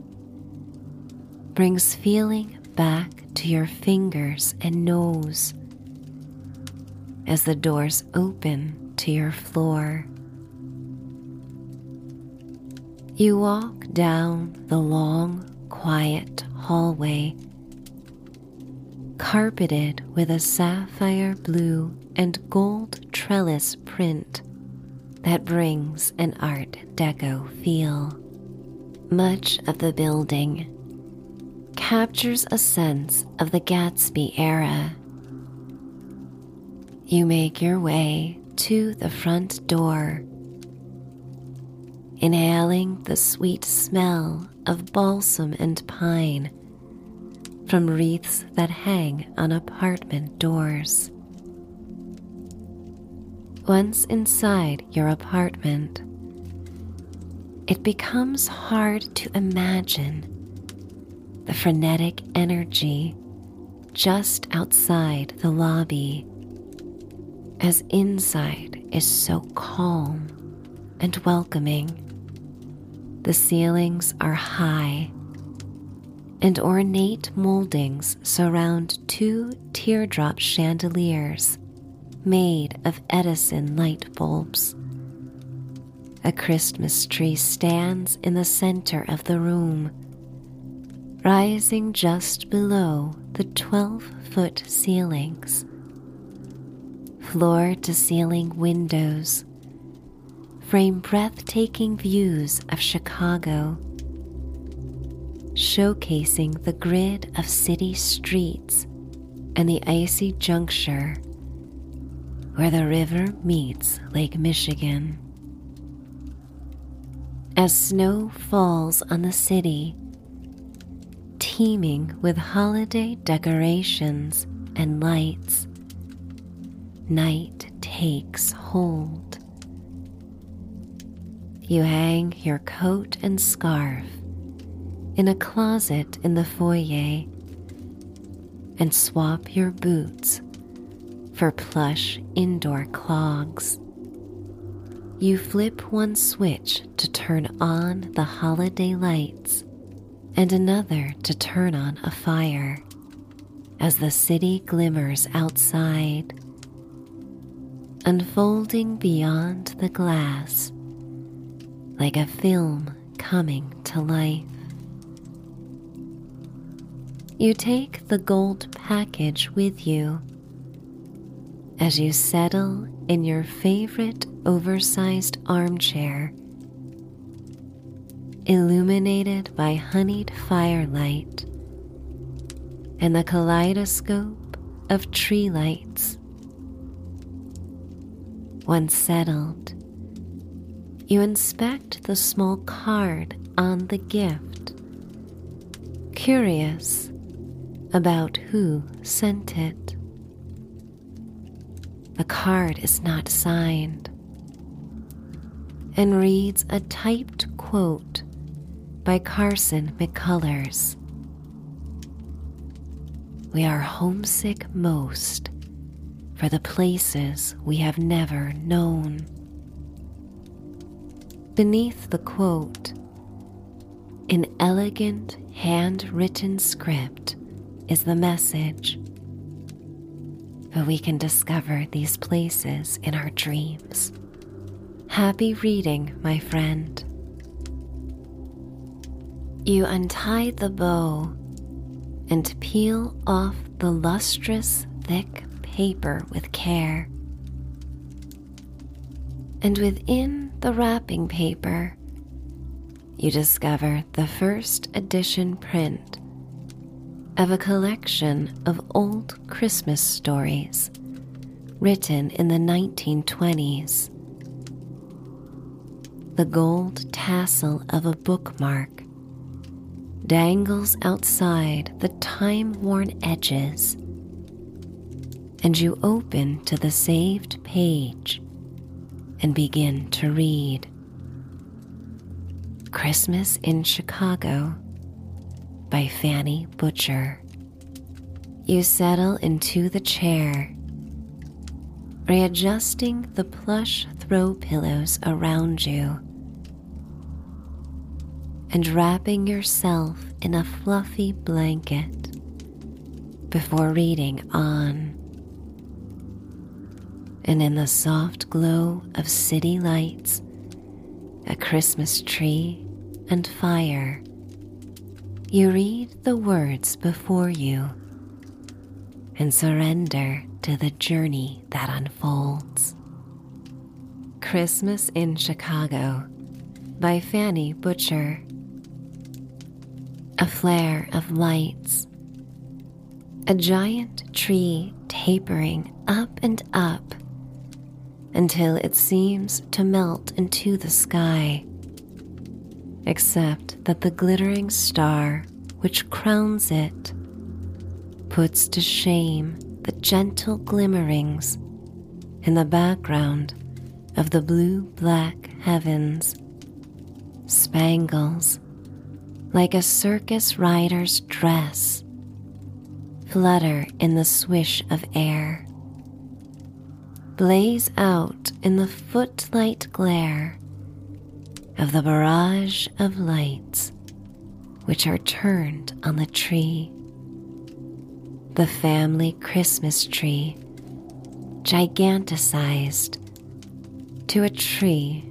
brings 1.56 1.96
feeling 1.96 2.60
back 2.76 3.10
to 3.34 3.48
your 3.48 3.66
fingers 3.66 4.54
and 4.62 4.86
nose 4.86 5.56
as 7.26 7.44
the 7.44 7.56
doors 7.56 8.04
open 8.14 8.94
to 8.98 9.10
your 9.10 9.32
floor. 9.32 10.06
You 13.22 13.38
walk 13.38 13.86
down 13.94 14.66
the 14.66 14.80
long, 14.80 15.48
quiet 15.70 16.44
hallway, 16.58 17.36
carpeted 19.20 20.04
with 20.16 20.32
a 20.32 20.40
sapphire 20.40 21.36
blue 21.36 21.96
and 22.16 22.40
gold 22.50 23.14
trellis 23.14 23.76
print 23.86 24.42
that 25.22 25.46
brings 25.46 26.14
an 26.18 26.36
Art 26.40 26.72
Deco 26.96 27.48
feel. 27.64 28.20
Much 29.12 29.60
of 29.68 29.78
the 29.78 29.94
building 29.94 30.66
captures 31.78 32.48
a 32.50 32.58
sense 32.58 33.24
of 33.38 33.52
the 33.52 33.62
Gatsby 33.62 34.34
era. 34.40 34.96
You 37.06 37.28
make 37.28 37.62
your 37.62 37.80
way 37.80 38.40
to 38.56 38.96
the 38.96 39.12
front 39.12 39.68
door, 39.68 40.24
inhaling 42.22 43.02
the 43.04 43.16
sweet 43.16 43.66
smell 43.66 44.48
of 44.68 44.94
balsam 44.94 45.56
and 45.58 45.86
pine 45.88 46.52
from 47.68 47.90
wreaths 47.90 48.46
that 48.54 48.70
hang 48.70 49.34
on 49.38 49.52
apartment 49.52 50.38
doors. 50.38 51.10
Once 53.68 54.06
inside 54.06 54.86
your 54.92 55.08
apartment, 55.08 56.02
it 57.68 57.82
becomes 57.82 58.48
hard 58.48 59.02
to 59.16 59.30
imagine 59.36 60.28
the 61.46 61.54
frenetic 61.54 62.22
energy 62.36 63.16
just 63.94 64.48
outside 64.52 65.30
the 65.40 65.50
lobby, 65.50 66.26
as 67.62 67.84
inside 67.90 68.84
is 68.92 69.06
so 69.06 69.40
calm 69.56 70.28
and 71.00 71.18
welcoming. 71.18 72.11
The 73.24 73.34
ceilings 73.34 74.16
are 74.20 74.34
high, 74.34 75.12
and 76.42 76.58
ornate 76.58 77.30
moldings 77.38 78.18
surround 78.24 78.98
two 79.08 79.54
teardrop 79.74 80.40
chandeliers 80.40 81.60
made 82.26 82.80
of 82.84 83.00
Edison 83.12 83.76
light 83.76 84.12
bulbs. 84.16 84.76
A 86.24 86.32
Christmas 86.32 87.06
tree 87.06 87.36
stands 87.36 88.18
in 88.24 88.34
the 88.34 88.46
center 88.46 89.06
of 89.08 89.24
the 89.26 89.40
room, 89.40 89.92
rising 91.24 91.94
just 91.94 92.50
below 92.50 93.16
the 93.34 93.44
12 93.44 94.04
foot 94.32 94.64
ceilings. 94.66 95.64
Floor 97.20 97.76
to 97.84 97.94
ceiling 97.94 98.58
windows 98.58 99.46
frame 100.72 101.02
breathtaking 101.02 101.98
views 101.98 102.62
of 102.70 102.80
Chicago, 102.80 103.78
showcasing 105.52 106.64
the 106.64 106.72
grid 106.72 107.30
of 107.38 107.46
city 107.46 107.94
streets 107.94 108.86
and 109.58 109.68
the 109.68 109.84
icy 109.86 110.32
juncture 110.40 111.14
where 112.56 112.72
the 112.72 112.88
river 112.88 113.28
meets 113.44 114.00
Lake 114.12 114.38
Michigan. 114.38 115.20
As 117.58 117.78
snow 117.78 118.30
falls 118.30 119.02
on 119.02 119.24
the 119.24 119.34
city, 119.34 119.94
teeming 121.40 122.18
with 122.22 122.38
holiday 122.38 123.16
decorations 123.16 124.48
and 124.78 125.04
lights, 125.04 125.68
night 127.10 127.70
takes 127.82 128.54
hold. 128.54 129.31
You 131.72 131.84
hang 131.84 132.34
your 132.40 132.60
coat 132.60 133.16
and 133.24 133.40
scarf 133.40 134.04
in 135.16 135.30
a 135.30 135.36
closet 135.36 136.18
in 136.22 136.34
the 136.34 136.44
foyer 136.44 137.24
and 138.78 138.94
swap 138.94 139.56
your 139.56 139.72
boots 139.72 140.42
for 141.34 141.50
plush 141.54 142.20
indoor 142.36 142.88
clogs. 142.88 143.80
You 145.20 145.38
flip 145.38 145.94
one 145.94 146.14
switch 146.18 146.84
to 146.98 147.10
turn 147.10 147.48
on 147.62 148.12
the 148.16 148.26
holiday 148.26 148.94
lights 148.94 149.64
and 150.36 150.52
another 150.52 151.14
to 151.24 151.34
turn 151.34 151.74
on 151.74 151.98
a 152.04 152.12
fire 152.12 152.84
as 153.80 153.96
the 153.96 154.12
city 154.12 154.60
glimmers 154.66 155.26
outside, 155.34 156.38
unfolding 158.04 158.98
beyond 158.98 159.68
the 159.80 159.88
glass 159.88 160.74
like 162.02 162.18
a 162.18 162.26
film 162.26 162.92
coming 163.20 163.72
to 163.84 164.02
life. 164.02 164.42
You 167.38 167.54
take 167.54 168.08
the 168.08 168.18
gold 168.18 168.66
package 168.76 169.52
with 169.52 169.86
you 169.86 170.20
as 171.80 172.00
you 172.00 172.12
settle 172.12 172.88
in 173.08 173.24
your 173.24 173.44
favorite 173.44 174.26
oversized 174.48 175.38
armchair, 175.46 176.34
illuminated 178.48 179.56
by 179.56 179.76
honeyed 179.76 180.32
firelight 180.48 181.46
and 183.00 183.16
the 183.16 183.24
kaleidoscope 183.24 184.58
of 184.90 185.12
tree 185.12 185.52
lights. 185.52 186.18
Once 188.66 188.96
settled, 188.96 189.76
you 191.12 191.20
inspect 191.20 192.04
the 192.04 192.16
small 192.16 192.56
card 192.56 193.36
on 193.58 193.86
the 193.88 193.98
gift, 193.98 194.72
curious 196.16 197.12
about 197.92 198.38
who 198.38 198.82
sent 199.02 199.58
it. 199.58 199.98
The 202.14 202.24
card 202.24 202.80
is 202.80 203.02
not 203.02 203.28
signed 203.28 204.08
and 205.98 206.18
reads 206.18 206.64
a 206.70 206.80
typed 206.80 207.58
quote 207.58 208.24
by 209.04 209.20
Carson 209.20 209.92
McCullers. 210.00 210.96
We 213.52 213.66
are 213.66 213.82
homesick 213.82 214.74
most 214.74 215.50
for 216.36 216.48
the 216.48 216.62
places 216.62 217.58
we 217.66 217.76
have 217.78 217.98
never 217.98 218.54
known. 218.54 219.41
Beneath 221.62 222.10
the 222.10 222.18
quote, 222.18 222.92
in 224.28 224.52
elegant 224.60 225.38
handwritten 225.54 226.58
script, 226.58 227.36
is 227.88 228.02
the 228.04 228.16
message. 228.16 229.00
But 230.74 230.88
we 230.88 230.98
can 230.98 231.20
discover 231.20 231.86
these 231.92 232.18
places 232.18 232.98
in 233.04 233.14
our 233.14 233.30
dreams. 233.30 234.12
Happy 235.08 235.54
reading, 235.54 236.20
my 236.24 236.40
friend. 236.40 237.04
You 239.64 239.86
untie 239.86 240.50
the 240.50 240.72
bow 240.72 241.32
and 242.32 242.60
peel 242.60 243.16
off 243.28 243.56
the 243.78 243.92
lustrous, 243.92 244.88
thick 245.04 245.44
paper 245.62 246.24
with 246.32 246.52
care. 246.54 247.08
And 249.62 249.78
within 249.78 250.51
the 250.62 250.72
wrapping 250.72 251.28
paper, 251.28 251.98
you 253.18 253.32
discover 253.32 254.04
the 254.14 254.28
first 254.28 254.96
edition 254.96 255.58
print 255.58 256.20
of 257.38 257.50
a 257.50 257.58
collection 257.58 258.62
of 258.68 258.80
old 258.94 259.40
Christmas 259.50 260.00
stories 260.00 260.92
written 261.80 262.30
in 262.30 262.48
the 262.48 262.60
1920s 262.60 264.12
the 266.36 266.46
gold 266.46 267.12
tassel 267.12 267.84
of 267.90 268.06
a 268.06 268.16
bookmark 268.16 269.04
dangles 270.28 270.96
outside 271.02 271.92
the 272.00 272.10
time 272.20 272.72
worn 272.74 273.18
edges, 273.24 273.96
and 275.64 275.80
you 275.80 276.00
open 276.04 276.64
to 276.66 276.78
the 276.78 276.92
saved 276.92 277.64
page 277.64 278.40
and 279.42 279.54
begin 279.56 280.10
to 280.12 280.32
read. 280.32 280.88
Christmas 282.92 283.58
in 283.64 283.84
Chicago 283.84 284.76
by 285.90 286.08
Fanny 286.08 286.68
Butcher. 286.78 287.42
You 288.66 288.84
settle 288.84 289.38
into 289.38 289.90
the 289.90 290.00
chair, 290.00 290.76
readjusting 292.28 293.34
the 293.34 293.44
plush 293.44 294.08
throw 294.20 294.54
pillows 294.54 295.20
around 295.26 295.86
you 295.86 296.20
and 298.74 298.88
wrapping 298.88 299.48
yourself 299.48 300.18
in 300.42 300.54
a 300.54 300.64
fluffy 300.64 301.34
blanket 301.34 302.40
before 303.50 303.90
reading 303.90 304.50
on. 304.54 305.11
And 307.46 307.62
in 307.62 307.76
the 307.76 307.88
soft 307.88 308.50
glow 308.50 309.02
of 309.16 309.28
city 309.28 309.80
lights, 309.80 310.42
a 311.48 311.56
Christmas 311.56 312.22
tree 312.22 312.86
and 313.30 313.48
fire, 313.48 314.22
you 315.50 315.72
read 315.72 316.24
the 316.24 316.38
words 316.38 316.96
before 316.96 317.50
you 317.50 317.90
and 319.38 319.54
surrender 319.54 320.44
to 320.62 320.78
the 320.78 320.92
journey 320.92 321.64
that 321.72 321.90
unfolds. 321.90 322.96
Christmas 324.40 325.10
in 325.16 325.36
Chicago 325.36 326.26
by 327.00 327.20
Fanny 327.20 327.74
Butcher. 327.74 328.42
A 330.38 330.46
flare 330.46 331.10
of 331.14 331.32
lights. 331.32 332.06
A 333.48 333.56
giant 333.56 334.34
tree 334.34 334.94
tapering 335.08 335.94
up 336.08 336.40
and 336.44 336.62
up 336.74 337.16
until 338.34 338.76
it 338.78 338.96
seems 338.96 339.62
to 339.72 339.84
melt 339.84 340.32
into 340.38 340.78
the 340.78 340.90
sky, 340.90 341.66
except 343.06 343.84
that 343.86 344.02
the 344.02 344.12
glittering 344.12 344.70
star 344.70 345.44
which 345.80 346.10
crowns 346.10 346.72
it 346.72 347.14
puts 348.30 348.68
to 348.68 348.80
shame 348.80 349.58
the 349.82 349.92
gentle 349.94 350.58
glimmerings 350.58 351.56
in 352.44 352.54
the 352.54 352.66
background 352.66 353.54
of 354.18 354.30
the 354.30 354.42
blue 354.42 354.82
black 354.82 355.50
heavens, 355.62 356.36
spangles 357.48 358.60
like 359.54 359.74
a 359.74 359.82
circus 359.82 360.58
rider's 360.58 361.22
dress 361.22 362.04
flutter 363.32 363.88
in 364.00 364.16
the 364.16 364.26
swish 364.26 364.84
of 364.90 365.06
air, 365.16 365.66
blaze 367.42 367.90
out 367.98 368.52
in 368.62 368.76
the 368.76 368.86
footlight 368.86 369.88
glare 369.92 370.60
of 371.80 371.92
the 371.92 372.04
barrage 372.04 372.88
of 373.00 373.18
lights 373.18 373.92
which 374.86 375.08
are 375.08 375.18
turned 375.18 375.92
on 376.04 376.18
the 376.18 376.26
tree. 376.28 376.92
The 378.54 378.68
family 378.68 379.32
Christmas 379.42 380.06
tree, 380.06 380.56
giganticized 381.64 383.18
to 384.28 384.44
a 384.44 384.50
tree 384.52 385.26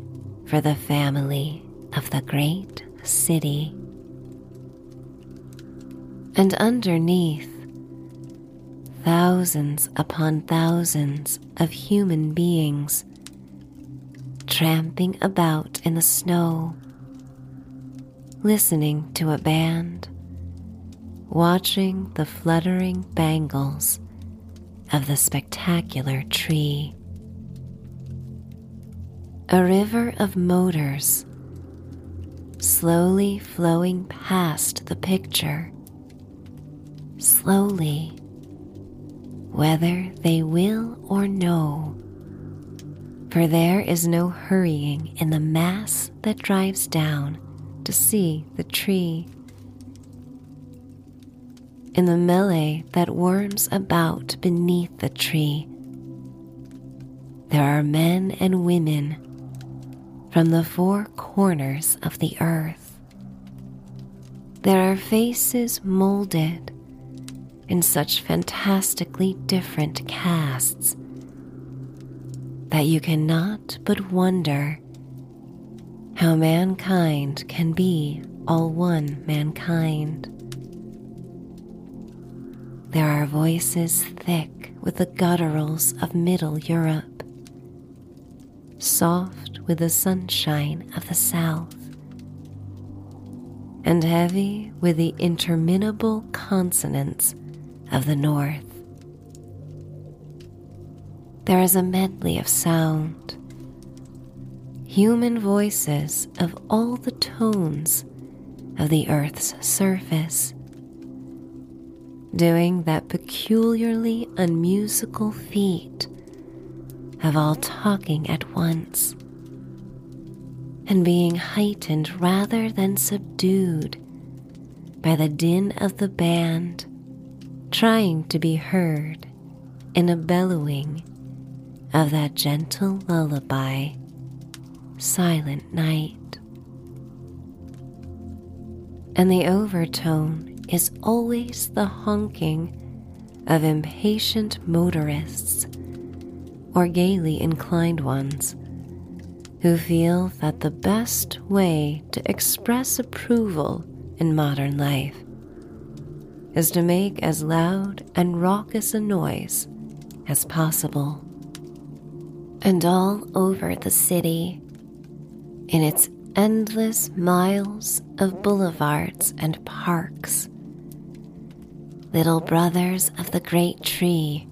for 0.46 0.60
the 0.60 0.74
family 0.74 1.62
of 1.92 2.10
the 2.10 2.22
great 2.22 2.82
city. 3.04 3.72
And 6.34 6.54
underneath, 6.54 7.59
thousands 9.04 9.88
upon 9.96 10.42
thousands 10.42 11.38
of 11.56 11.70
human 11.70 12.32
beings 12.32 13.04
tramping 14.46 15.16
about 15.22 15.80
in 15.84 15.94
the 15.94 16.02
snow, 16.02 16.74
listening 18.42 19.12
to 19.14 19.30
a 19.30 19.38
band, 19.38 20.08
watching 21.28 22.10
the 22.14 22.26
fluttering 22.26 23.02
bangles 23.14 24.00
of 24.92 25.06
the 25.06 25.16
spectacular 25.16 26.22
tree. 26.24 26.94
A 29.48 29.64
river 29.64 30.12
of 30.18 30.36
motors 30.36 31.24
slowly 32.58 33.38
flowing 33.38 34.04
past 34.04 34.86
the 34.86 34.96
picture, 34.96 35.72
slowly 37.18 38.19
whether 39.50 40.10
they 40.22 40.42
will 40.42 40.98
or 41.08 41.26
no. 41.28 41.96
For 43.30 43.46
there 43.46 43.80
is 43.80 44.08
no 44.08 44.28
hurrying 44.28 45.16
in 45.18 45.30
the 45.30 45.40
mass 45.40 46.10
that 46.22 46.38
drives 46.38 46.86
down 46.86 47.38
to 47.84 47.92
see 47.92 48.44
the 48.56 48.64
tree. 48.64 49.28
In 51.94 52.06
the 52.06 52.16
melee 52.16 52.84
that 52.92 53.10
worms 53.10 53.68
about 53.72 54.36
beneath 54.40 54.98
the 54.98 55.08
tree, 55.08 55.68
there 57.48 57.64
are 57.64 57.82
men 57.82 58.32
and 58.40 58.64
women 58.64 59.16
from 60.32 60.46
the 60.46 60.64
four 60.64 61.06
corners 61.16 61.98
of 62.02 62.18
the 62.20 62.36
earth. 62.40 62.96
There 64.62 64.92
are 64.92 64.96
faces 64.96 65.82
molded 65.82 66.72
in 67.70 67.80
such 67.80 68.20
fantastically 68.20 69.34
different 69.46 70.06
casts 70.08 70.96
that 72.68 72.84
you 72.84 73.00
cannot 73.00 73.78
but 73.84 74.10
wonder 74.12 74.78
how 76.16 76.34
mankind 76.34 77.48
can 77.48 77.72
be 77.72 78.22
all 78.48 78.70
one 78.70 79.24
mankind. 79.24 80.26
There 82.90 83.06
are 83.06 83.24
voices 83.26 84.02
thick 84.02 84.72
with 84.80 84.96
the 84.96 85.06
gutturals 85.06 86.00
of 86.02 86.12
Middle 86.12 86.58
Europe, 86.58 87.22
soft 88.78 89.60
with 89.60 89.78
the 89.78 89.90
sunshine 89.90 90.92
of 90.96 91.08
the 91.08 91.14
South, 91.14 91.76
and 93.84 94.02
heavy 94.02 94.72
with 94.80 94.96
the 94.96 95.14
interminable 95.18 96.24
consonants 96.32 97.36
of 97.90 98.06
the 98.06 98.16
north. 98.16 98.64
There 101.44 101.60
is 101.60 101.74
a 101.74 101.82
medley 101.82 102.38
of 102.38 102.46
sound, 102.46 103.36
human 104.86 105.38
voices 105.38 106.28
of 106.38 106.56
all 106.68 106.96
the 106.96 107.10
tones 107.12 108.04
of 108.78 108.88
the 108.88 109.08
earth's 109.08 109.54
surface, 109.66 110.54
doing 112.34 112.84
that 112.84 113.08
peculiarly 113.08 114.28
unmusical 114.36 115.32
feat 115.32 116.06
of 117.22 117.36
all 117.36 117.56
talking 117.56 118.28
at 118.30 118.50
once 118.54 119.14
and 120.86 121.04
being 121.04 121.34
heightened 121.36 122.20
rather 122.20 122.70
than 122.70 122.96
subdued 122.96 123.96
by 125.00 125.16
the 125.16 125.28
din 125.28 125.72
of 125.78 125.98
the 125.98 126.08
band 126.08 126.84
trying 127.70 128.24
to 128.24 128.38
be 128.38 128.56
heard 128.56 129.26
in 129.94 130.08
a 130.08 130.16
bellowing 130.16 131.02
of 131.94 132.10
that 132.10 132.34
gentle 132.34 132.98
lullaby, 133.08 133.90
Silent 134.98 135.72
Night. 135.72 136.38
And 139.14 139.30
the 139.30 139.46
overtone 139.46 140.64
is 140.68 140.90
always 141.02 141.68
the 141.70 141.84
honking 141.84 142.76
of 143.46 143.62
impatient 143.62 144.66
motorists 144.66 145.66
or 146.74 146.88
gaily 146.88 147.40
inclined 147.40 148.00
ones 148.00 148.56
who 149.62 149.76
feel 149.76 150.28
that 150.40 150.60
the 150.60 150.70
best 150.70 151.38
way 151.42 152.02
to 152.12 152.30
express 152.30 152.98
approval 152.98 153.84
in 154.18 154.34
modern 154.34 154.76
life 154.76 155.16
is 156.54 156.70
to 156.72 156.82
make 156.82 157.22
as 157.22 157.42
loud 157.42 158.04
and 158.14 158.40
raucous 158.40 158.94
a 158.94 159.00
noise 159.00 159.68
as 160.28 160.44
possible. 160.44 161.24
And 162.62 162.84
all 162.84 163.26
over 163.34 163.74
the 163.74 163.90
city, 163.90 164.60
in 165.68 165.82
its 165.82 166.08
endless 166.36 167.10
miles 167.10 168.02
of 168.18 168.42
boulevards 168.42 169.34
and 169.38 169.64
parks, 169.64 170.48
little 172.12 172.40
brothers 172.40 173.10
of 173.18 173.30
the 173.30 173.40
great 173.40 173.82
tree 173.82 174.46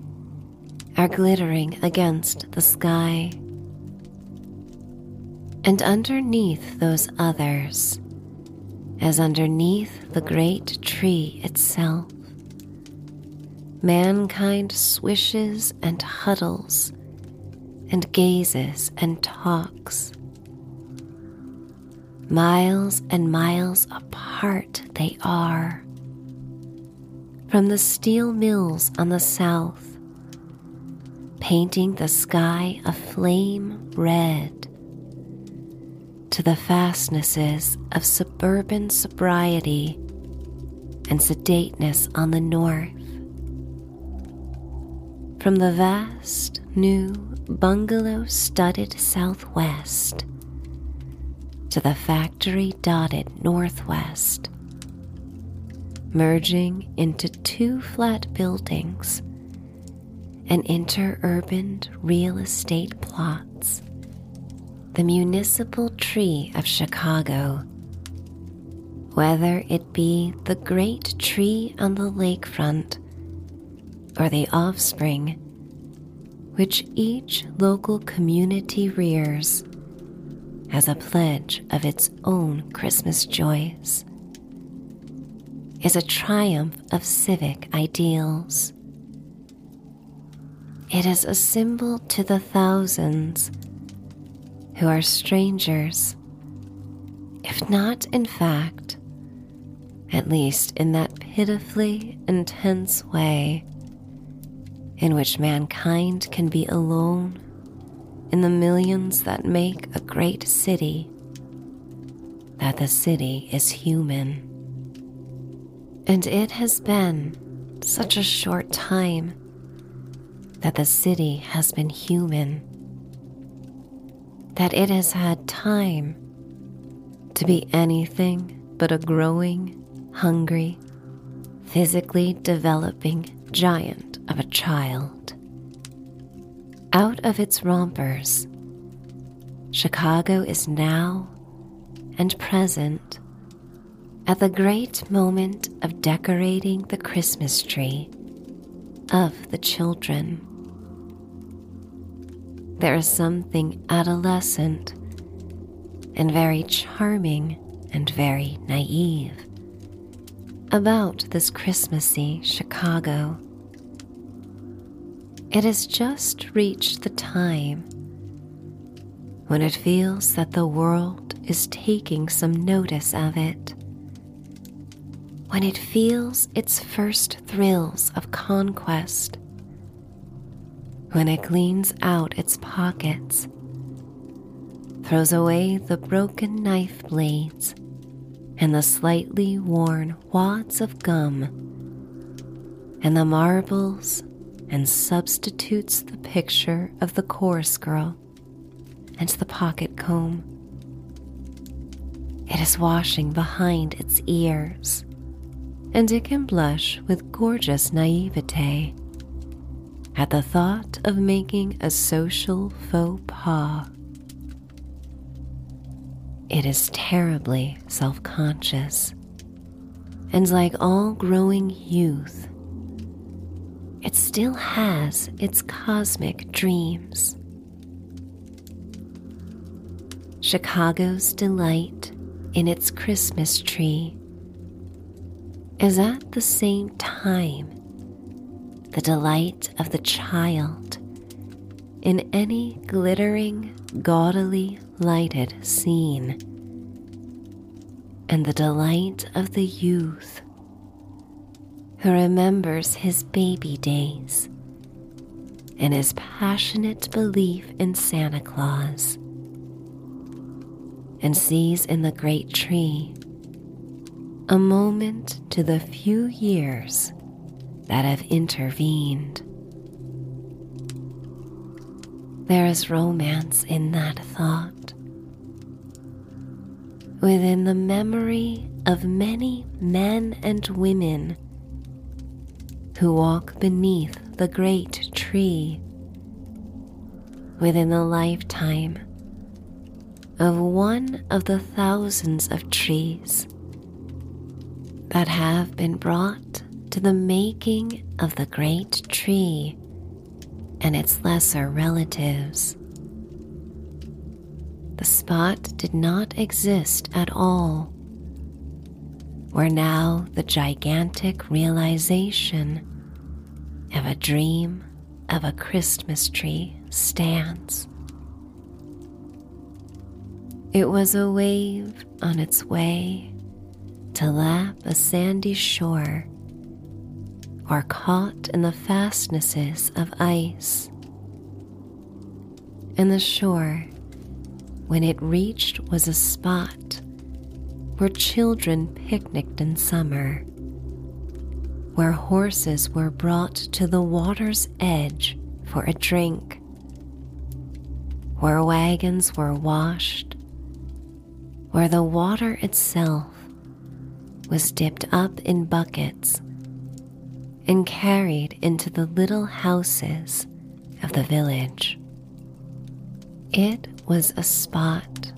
are 0.97 1.09
glittering 1.09 1.79
against 1.83 2.51
the 2.53 2.61
sky. 2.61 3.31
And 5.65 5.83
underneath 5.83 6.79
those 6.81 7.09
others, 7.19 8.01
as 9.01 9.21
underneath 9.21 10.13
the 10.13 10.21
great 10.21 10.79
tree 10.83 11.41
itself. 11.45 12.07
Mankind 13.83 14.73
swishes 14.73 15.73
and 15.83 16.03
huddles 16.03 16.93
and 17.91 18.11
gazes 18.13 18.91
and 18.99 19.23
talks. 19.23 20.13
Miles 22.29 23.03
and 23.11 23.31
miles 23.31 23.87
apart 23.91 24.83
they 24.95 25.17
are. 25.23 25.83
From 27.49 27.69
the 27.69 27.79
steel 27.79 28.33
mills 28.33 28.91
on 28.99 29.09
the 29.09 29.21
south, 29.21 29.97
painting 31.41 31.95
the 31.95 32.09
sky 32.09 32.81
a 32.85 32.93
flame 32.93 33.91
red 33.95 34.58
to 36.39 36.45
the 36.45 36.55
fastnesses 36.55 37.77
of 37.91 38.05
suburban 38.05 38.89
sobriety 38.89 39.97
and 41.11 41.19
sedateness 41.19 42.09
on 42.17 42.31
the 42.31 42.41
north. 42.41 42.93
From 45.43 45.57
the 45.57 45.73
vast, 45.73 46.61
new, 46.77 47.13
bungalow 47.49 48.25
studded 48.27 49.01
southwest, 49.01 50.27
to 51.71 51.81
the 51.81 51.97
factory 51.97 52.73
dotted 52.83 53.43
northwest, 53.43 54.49
merging 56.13 56.89
into 56.97 57.29
two 57.29 57.81
flat 57.81 58.33
buildings, 58.33 59.23
an 60.51 60.63
interurban 60.63 61.89
real 62.01 62.39
estate 62.39 63.01
plots. 63.01 63.48
The 64.99 65.05
municipal 65.05 65.91
tree 65.91 66.51
of 66.57 66.67
Chicago, 66.67 67.59
whether 69.15 69.63
it 69.69 69.93
be 69.93 70.35
the 70.43 70.57
great 70.57 71.15
tree 71.21 71.77
on 71.79 71.95
the 71.95 72.11
lakefront 72.11 72.99
or 74.19 74.29
the 74.29 74.49
offspring 74.53 75.35
which 76.57 76.85
each 76.97 77.47
local 77.61 78.01
community 78.01 78.89
rears 78.89 79.63
as 80.73 80.89
a 80.89 80.97
pledge 80.97 81.63
of 81.71 81.85
its 81.85 82.11
own 82.25 82.69
Christmas 82.73 83.25
joys, 83.25 84.05
is 85.81 85.95
a 85.95 86.03
triumph 86.03 86.77
of 86.91 87.05
civic 87.05 87.73
ideals. 87.73 88.73
It 90.91 91.07
is 91.07 91.25
a 91.25 91.37
symbol 91.37 92.01
to 92.01 92.25
the 92.25 92.41
thousands 92.41 93.53
who 94.79 94.87
are 94.87 95.03
strangers, 95.03 96.15
if 97.43 97.69
not 97.69 98.07
in 98.07 98.25
fact, 98.25 98.97
at 100.13 100.29
least 100.29 100.73
in 100.77 100.93
that 100.93 101.19
pitifully 101.19 102.19
intense 102.29 103.05
way 103.07 103.65
in 104.99 105.15
which 105.15 105.39
mankind 105.39 106.29
can 106.31 106.49
be 106.49 106.65
alone 106.67 107.39
in 108.31 108.41
the 108.41 108.51
millions 108.51 109.25
that 109.25 109.45
make 109.45 109.95
a 109.97 110.01
great 110.01 110.47
city, 110.47 111.09
that 112.59 112.77
the 112.77 112.89
city 112.89 113.49
is 113.53 113.71
human. 113.71 114.45
And 116.07 116.27
it 116.27 116.53
has 116.53 116.81
been 116.81 117.83
such 117.83 118.17
a 118.17 118.23
short 118.23 118.73
time 118.73 119.35
that 120.61 120.75
the 120.75 120.85
city 120.85 121.37
has 121.37 121.73
been 121.73 121.89
human, 121.89 122.68
that 124.59 124.75
it 124.75 124.91
has 124.91 125.13
had 125.13 125.47
time 125.47 126.17
to 127.35 127.45
be 127.45 127.69
anything 127.73 128.61
but 128.77 128.91
a 128.91 128.99
growing, 128.99 130.11
hungry, 130.13 130.77
physically 131.67 132.37
developing 132.43 133.25
giant 133.53 134.19
of 134.29 134.41
a 134.41 134.45
child. 134.47 135.33
Out 136.93 137.25
of 137.25 137.39
its 137.39 137.63
rompers, 137.63 138.49
Chicago 139.71 140.41
is 140.43 140.67
now 140.67 141.29
and 142.19 142.37
present 142.41 143.21
at 144.27 144.41
the 144.41 144.49
great 144.49 145.09
moment 145.09 145.69
of 145.83 146.03
decorating 146.03 146.83
the 146.83 146.97
Christmas 146.97 147.63
tree 147.63 148.11
of 149.13 149.53
the 149.53 149.59
children. 149.59 150.48
There 152.79 152.95
is 152.95 153.09
something 153.09 153.85
adolescent 153.89 154.95
and 156.15 156.31
very 156.31 156.63
charming 156.63 157.59
and 157.93 158.09
very 158.11 158.57
naive 158.69 159.33
about 160.71 161.25
this 161.31 161.51
Christmassy 161.51 162.41
Chicago. 162.45 163.37
It 165.51 165.65
has 165.65 165.89
just 165.89 166.55
reached 166.55 167.03
the 167.03 167.11
time 167.11 167.83
when 169.49 169.61
it 169.61 169.75
feels 169.75 170.35
that 170.35 170.53
the 170.53 170.67
world 170.67 171.35
is 171.49 171.67
taking 171.69 172.29
some 172.29 172.53
notice 172.53 173.13
of 173.13 173.37
it. 173.37 173.75
When 175.49 175.65
it 175.65 175.79
feels 175.79 176.49
its 176.55 176.79
first 176.79 177.39
thrills 177.47 178.13
of 178.15 178.31
conquest. 178.31 179.39
When 181.13 181.27
it 181.27 181.43
cleans 181.43 181.95
out 182.03 182.37
its 182.39 182.59
pockets, 182.59 183.49
throws 185.05 185.33
away 185.33 185.79
the 185.79 185.97
broken 185.97 186.63
knife 186.63 187.03
blades 187.05 187.75
and 188.59 188.75
the 188.75 188.83
slightly 188.83 189.59
worn 189.59 190.17
wads 190.33 190.83
of 190.83 190.99
gum, 190.99 191.45
and 193.01 193.17
the 193.17 193.25
marbles 193.25 194.23
and 194.69 194.87
substitutes 194.87 196.03
the 196.03 196.19
picture 196.19 196.93
of 197.01 197.15
the 197.15 197.23
chorus 197.23 197.79
girl 197.79 198.15
and 199.19 199.31
the 199.31 199.47
pocket 199.47 199.97
comb. 199.97 200.45
It 202.49 202.61
is 202.61 202.79
washing 202.79 203.33
behind 203.33 203.95
its 203.95 204.21
ears, 204.27 205.07
and 205.95 206.13
it 206.13 206.25
can 206.25 206.45
blush 206.45 207.01
with 207.07 207.33
gorgeous 207.33 207.95
naivete 207.95 208.95
at 210.19 210.31
the 210.31 210.43
thought 210.43 210.99
of 211.05 211.17
making 211.17 211.79
a 211.81 211.89
social 211.89 212.71
faux 212.91 213.23
pas. 213.29 213.89
It 216.51 216.67
is 216.67 216.91
terribly 216.91 217.79
self 217.87 218.21
conscious, 218.25 219.15
and 220.33 220.51
like 220.51 220.75
all 220.81 221.13
growing 221.13 221.71
youth, 221.71 222.49
it 224.03 224.17
still 224.17 224.55
has 224.55 225.31
its 225.39 225.63
cosmic 225.63 226.51
dreams. 226.51 227.37
Chicago's 230.41 231.33
delight 231.33 232.11
in 232.55 232.67
its 232.67 232.91
Christmas 232.91 233.61
tree 233.61 234.17
is 235.79 235.99
at 236.01 236.33
the 236.33 236.41
same 236.41 236.91
time 236.97 237.78
the 238.91 239.01
delight 239.01 239.71
of 239.79 239.91
the 239.91 239.99
child 239.99 240.97
in 242.03 242.29
any 242.33 242.81
glittering, 242.87 243.75
gaudily 244.03 244.79
lighted 244.99 245.55
scene, 245.63 246.39
and 248.29 248.47
the 248.47 248.53
delight 248.53 249.29
of 249.35 249.53
the 249.53 249.65
youth 249.65 250.41
who 251.99 252.13
remembers 252.13 252.95
his 252.95 253.25
baby 253.25 253.77
days 253.77 254.49
and 255.79 255.93
his 255.93 256.13
passionate 256.15 257.11
belief 257.11 257.67
in 257.79 257.95
Santa 257.95 258.41
Claus 258.41 259.17
and 261.21 261.37
sees 261.37 261.85
in 261.87 262.03
the 262.03 262.13
great 262.13 262.53
tree 262.55 263.15
a 264.49 264.59
moment 264.59 265.41
to 265.51 265.63
the 265.63 265.81
few 265.81 266.27
years 266.27 267.13
that 267.89 268.05
have 268.05 268.23
intervened. 268.23 269.43
There 272.47 272.67
is 272.67 272.89
romance 272.89 273.65
in 273.65 273.93
that 273.93 274.19
thought. 274.19 274.95
Within 277.21 277.65
the 277.65 277.75
memory 277.75 278.71
of 278.87 279.05
many 279.05 279.67
men 279.81 280.39
and 280.43 280.67
women 280.69 281.37
who 282.99 283.13
walk 283.13 283.59
beneath 283.61 284.19
the 284.37 284.49
great 284.49 285.11
tree 285.15 285.81
within 287.61 287.91
the 287.91 288.05
lifetime 288.05 288.99
of 290.39 290.57
one 290.57 291.25
of 291.31 291.45
the 291.45 291.59
thousands 291.59 292.49
of 292.49 292.71
trees 292.71 293.47
that 295.09 295.29
have 295.29 295.77
been 295.77 295.97
brought 295.97 296.63
to 296.99 297.05
the 297.05 297.15
making 297.15 298.03
of 298.19 298.35
the 298.35 298.47
great 298.47 299.09
tree 299.09 299.79
and 300.81 300.97
its 300.97 301.23
lesser 301.23 301.71
relatives. 301.71 302.77
The 304.97 305.05
spot 305.05 305.77
did 305.77 305.95
not 305.95 306.37
exist 306.37 307.09
at 307.15 307.31
all 307.31 307.93
where 309.53 309.71
now 309.71 310.27
the 310.33 310.43
gigantic 310.43 311.49
realization 311.49 312.85
of 313.95 314.05
a 314.05 314.17
dream 314.17 314.85
of 315.29 315.45
a 315.45 315.53
Christmas 315.53 316.29
tree 316.29 316.77
stands. 316.91 317.87
It 320.73 320.89
was 320.89 321.15
a 321.15 321.31
wave 321.31 322.05
on 322.23 322.41
its 322.41 322.65
way 322.65 323.33
to 324.15 324.33
lap 324.33 324.75
a 324.85 324.97
sandy 324.97 325.55
shore 325.55 326.27
or 327.71 327.83
caught 327.83 328.49
in 328.49 328.63
the 328.63 328.73
fastnesses 328.73 329.93
of 329.97 330.13
ice. 330.19 330.91
And 332.97 333.11
the 333.11 333.21
shore, 333.21 333.87
when 334.87 335.05
it 335.05 335.21
reached, 335.21 335.81
was 335.81 336.09
a 336.09 336.15
spot 336.15 337.01
where 337.99 338.09
children 338.09 338.89
picnicked 339.09 339.61
in 339.61 339.77
summer, 339.77 340.41
where 341.95 342.13
horses 342.13 342.89
were 342.91 343.11
brought 343.11 343.55
to 343.57 343.87
the 343.87 344.03
water's 344.03 344.69
edge 344.81 345.39
for 345.67 345.85
a 345.85 345.93
drink, 345.93 346.61
where 348.39 348.63
wagons 348.65 349.37
were 349.37 349.53
washed, 349.53 350.37
where 351.71 351.89
the 351.89 352.03
water 352.03 352.59
itself 352.63 353.27
was 354.49 354.73
dipped 354.73 355.05
up 355.13 355.39
in 355.41 355.65
buckets 355.65 356.41
and 357.69 357.87
carried 357.87 358.59
into 358.63 358.91
the 358.91 359.07
little 359.07 359.45
houses 359.45 360.47
of 361.03 361.13
the 361.13 361.23
village. 361.23 361.99
It 363.53 363.87
was 364.07 364.33
a 364.37 364.43
spot 364.43 365.33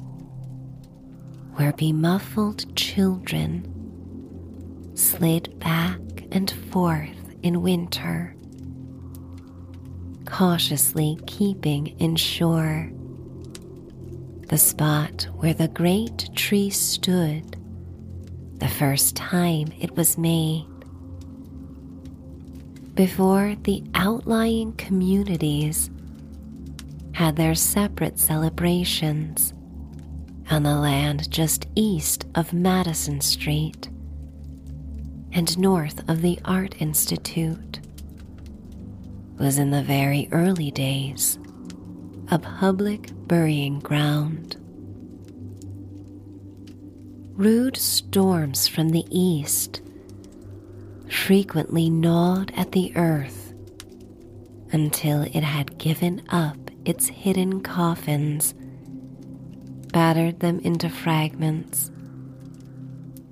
where 1.54 1.72
bemuffled 1.72 2.74
children 2.76 3.66
slid 4.94 5.58
back 5.58 6.00
and 6.30 6.50
forth 6.70 7.34
in 7.42 7.60
winter, 7.62 8.34
cautiously 10.24 11.18
keeping 11.26 11.88
in 11.98 12.16
shore 12.16 12.90
the 14.50 14.58
spot 14.58 15.28
where 15.36 15.54
the 15.54 15.68
great 15.68 16.28
tree 16.34 16.70
stood 16.70 17.56
the 18.58 18.66
first 18.66 19.14
time 19.14 19.72
it 19.78 19.96
was 19.96 20.18
made. 20.18 20.66
Before 23.00 23.56
the 23.62 23.82
outlying 23.94 24.74
communities 24.74 25.88
had 27.12 27.34
their 27.34 27.54
separate 27.54 28.18
celebrations 28.18 29.54
on 30.50 30.64
the 30.64 30.74
land 30.74 31.30
just 31.30 31.66
east 31.74 32.26
of 32.34 32.52
Madison 32.52 33.22
Street 33.22 33.88
and 35.32 35.58
north 35.58 36.06
of 36.10 36.20
the 36.20 36.38
Art 36.44 36.74
Institute 36.78 37.80
was 39.38 39.56
in 39.56 39.70
the 39.70 39.82
very 39.82 40.28
early 40.30 40.70
days 40.70 41.38
a 42.30 42.38
public 42.38 43.12
burying 43.26 43.80
ground. 43.80 44.56
Rude 47.32 47.78
storms 47.78 48.68
from 48.68 48.90
the 48.90 49.06
east 49.08 49.80
frequently 51.10 51.90
gnawed 51.90 52.52
at 52.56 52.72
the 52.72 52.92
earth 52.96 53.52
until 54.72 55.22
it 55.22 55.42
had 55.42 55.76
given 55.78 56.22
up 56.28 56.56
its 56.84 57.08
hidden 57.08 57.60
coffins, 57.60 58.54
battered 59.92 60.40
them 60.40 60.60
into 60.60 60.88
fragments, 60.88 61.90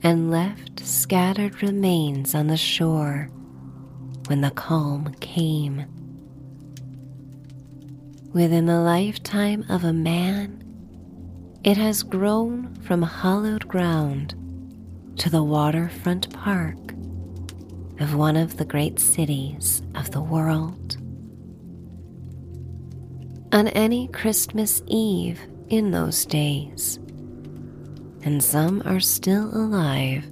and 0.03 0.31
left 0.31 0.81
scattered 0.85 1.63
remains 1.63 2.35
on 2.35 2.49
the 2.49 2.57
shore 2.57 3.31
when 4.27 4.41
the 4.41 4.51
calm 4.51 5.15
came. 5.21 5.85
Within 8.33 8.67
the 8.67 8.81
lifetime 8.81 9.65
of 9.69 9.85
a 9.85 9.93
man, 9.93 10.63
it 11.65 11.77
has 11.77 12.03
grown 12.03 12.75
from 12.83 13.03
hollowed 13.03 13.67
ground 13.67 14.35
to 15.17 15.31
the 15.31 15.43
waterfront 15.43 16.33
park 16.33 16.77
of 18.01 18.15
one 18.15 18.37
of 18.37 18.57
the 18.57 18.65
great 18.65 18.99
cities 18.99 19.83
of 19.95 20.11
the 20.11 20.21
world. 20.21 20.97
On 23.53 23.69
any 23.69 24.09
Christmas 24.09 24.83
Eve 24.87 25.41
in 25.69 25.91
those 25.91 26.25
days, 26.27 26.99
and 28.23 28.43
some 28.43 28.83
are 28.85 29.01
still 29.01 29.49
alive 29.55 30.25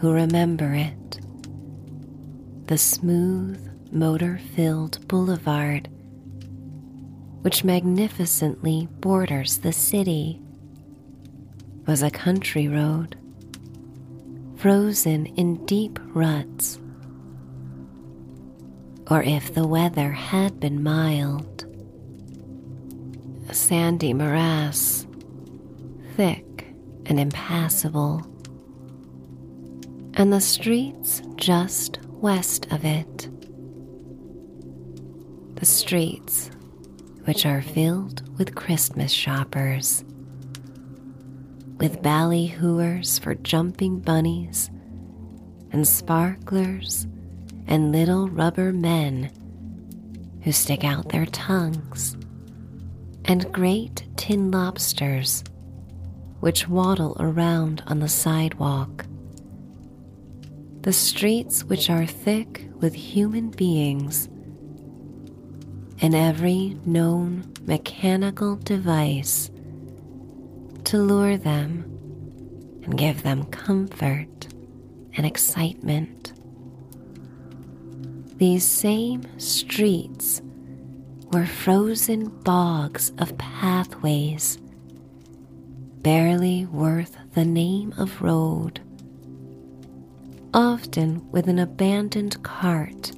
who 0.00 0.12
remember 0.12 0.74
it, 0.74 1.20
the 2.66 2.78
smooth, 2.78 3.68
motor 3.90 4.40
filled 4.54 5.06
boulevard 5.08 5.88
which 7.42 7.64
magnificently 7.64 8.88
borders 9.00 9.58
the 9.58 9.72
city, 9.72 10.40
was 11.86 12.02
a 12.02 12.10
country 12.10 12.68
road, 12.68 13.16
frozen 14.56 15.26
in 15.26 15.66
deep 15.66 15.98
ruts. 16.14 16.78
Or 19.12 19.22
if 19.22 19.52
the 19.52 19.66
weather 19.66 20.10
had 20.10 20.58
been 20.58 20.82
mild, 20.82 21.66
a 23.46 23.52
sandy 23.52 24.14
morass, 24.14 25.06
thick 26.16 26.74
and 27.04 27.20
impassable, 27.20 28.26
and 30.14 30.32
the 30.32 30.40
streets 30.40 31.20
just 31.36 31.98
west 32.06 32.72
of 32.72 32.86
it. 32.86 33.28
The 35.56 35.66
streets 35.66 36.50
which 37.24 37.44
are 37.44 37.60
filled 37.60 38.22
with 38.38 38.54
Christmas 38.54 39.12
shoppers, 39.12 40.04
with 41.76 42.00
ballyhooers 42.00 43.20
for 43.20 43.34
jumping 43.34 44.00
bunnies 44.00 44.70
and 45.70 45.86
sparklers 45.86 47.06
and 47.66 47.92
little 47.92 48.28
rubber 48.28 48.72
men 48.72 49.30
who 50.42 50.52
stick 50.52 50.84
out 50.84 51.08
their 51.08 51.26
tongues, 51.26 52.16
and 53.24 53.52
great 53.52 54.04
tin 54.16 54.50
lobsters 54.50 55.44
which 56.40 56.68
waddle 56.68 57.16
around 57.20 57.82
on 57.86 58.00
the 58.00 58.08
sidewalk. 58.08 59.06
The 60.80 60.92
streets, 60.92 61.62
which 61.62 61.88
are 61.88 62.04
thick 62.04 62.68
with 62.80 62.94
human 62.94 63.50
beings 63.50 64.28
and 66.00 66.14
every 66.16 66.76
known 66.84 67.52
mechanical 67.64 68.56
device 68.56 69.50
to 70.84 70.98
lure 70.98 71.36
them 71.36 71.84
and 72.82 72.98
give 72.98 73.22
them 73.22 73.44
comfort 73.46 74.48
and 75.16 75.24
excitement. 75.24 76.21
These 78.36 78.64
same 78.64 79.26
streets 79.38 80.42
were 81.32 81.46
frozen 81.46 82.28
bogs 82.28 83.12
of 83.18 83.38
pathways, 83.38 84.58
barely 86.02 86.66
worth 86.66 87.16
the 87.34 87.44
name 87.44 87.94
of 87.96 88.20
road, 88.20 88.80
often 90.52 91.30
with 91.30 91.46
an 91.48 91.58
abandoned 91.58 92.42
cart, 92.42 93.12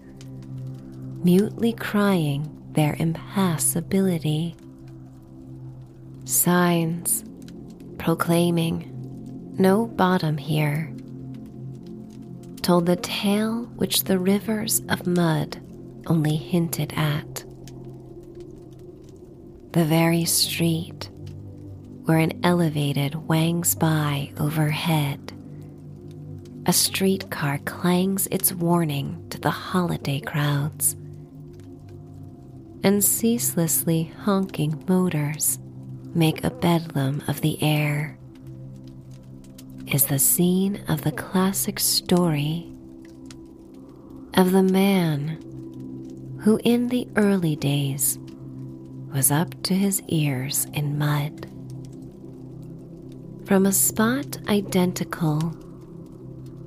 mutely 1.22 1.72
crying 1.72 2.50
their 2.72 2.94
impassibility. 2.98 4.54
Signs 6.24 7.24
proclaiming 7.98 8.90
no 9.58 9.86
bottom 9.86 10.36
here 10.36 10.93
told 12.64 12.86
the 12.86 12.96
tale 12.96 13.64
which 13.76 14.04
the 14.04 14.18
rivers 14.18 14.80
of 14.88 15.06
mud 15.06 15.60
only 16.06 16.34
hinted 16.34 16.94
at. 16.96 17.44
The 19.72 19.84
very 19.84 20.24
street 20.24 21.10
where 22.06 22.16
an 22.18 22.40
elevated 22.42 23.14
wangs 23.14 23.74
by 23.74 24.32
overhead. 24.38 25.32
A 26.64 26.72
streetcar 26.72 27.58
clangs 27.58 28.26
its 28.30 28.54
warning 28.54 29.26
to 29.28 29.38
the 29.38 29.50
holiday 29.50 30.20
crowds 30.20 30.96
and 32.82 33.04
ceaselessly 33.04 34.10
honking 34.20 34.82
motors 34.88 35.58
make 36.14 36.42
a 36.42 36.50
bedlam 36.50 37.22
of 37.28 37.42
the 37.42 37.62
air, 37.62 38.18
is 39.86 40.06
the 40.06 40.18
scene 40.18 40.82
of 40.88 41.02
the 41.02 41.12
classic 41.12 41.78
story 41.78 42.70
of 44.34 44.52
the 44.52 44.62
man 44.62 45.38
who, 46.42 46.58
in 46.64 46.88
the 46.88 47.06
early 47.16 47.56
days, 47.56 48.18
was 49.12 49.30
up 49.30 49.62
to 49.62 49.74
his 49.74 50.02
ears 50.08 50.66
in 50.72 50.98
mud. 50.98 51.46
From 53.46 53.66
a 53.66 53.72
spot 53.72 54.38
identical 54.48 55.38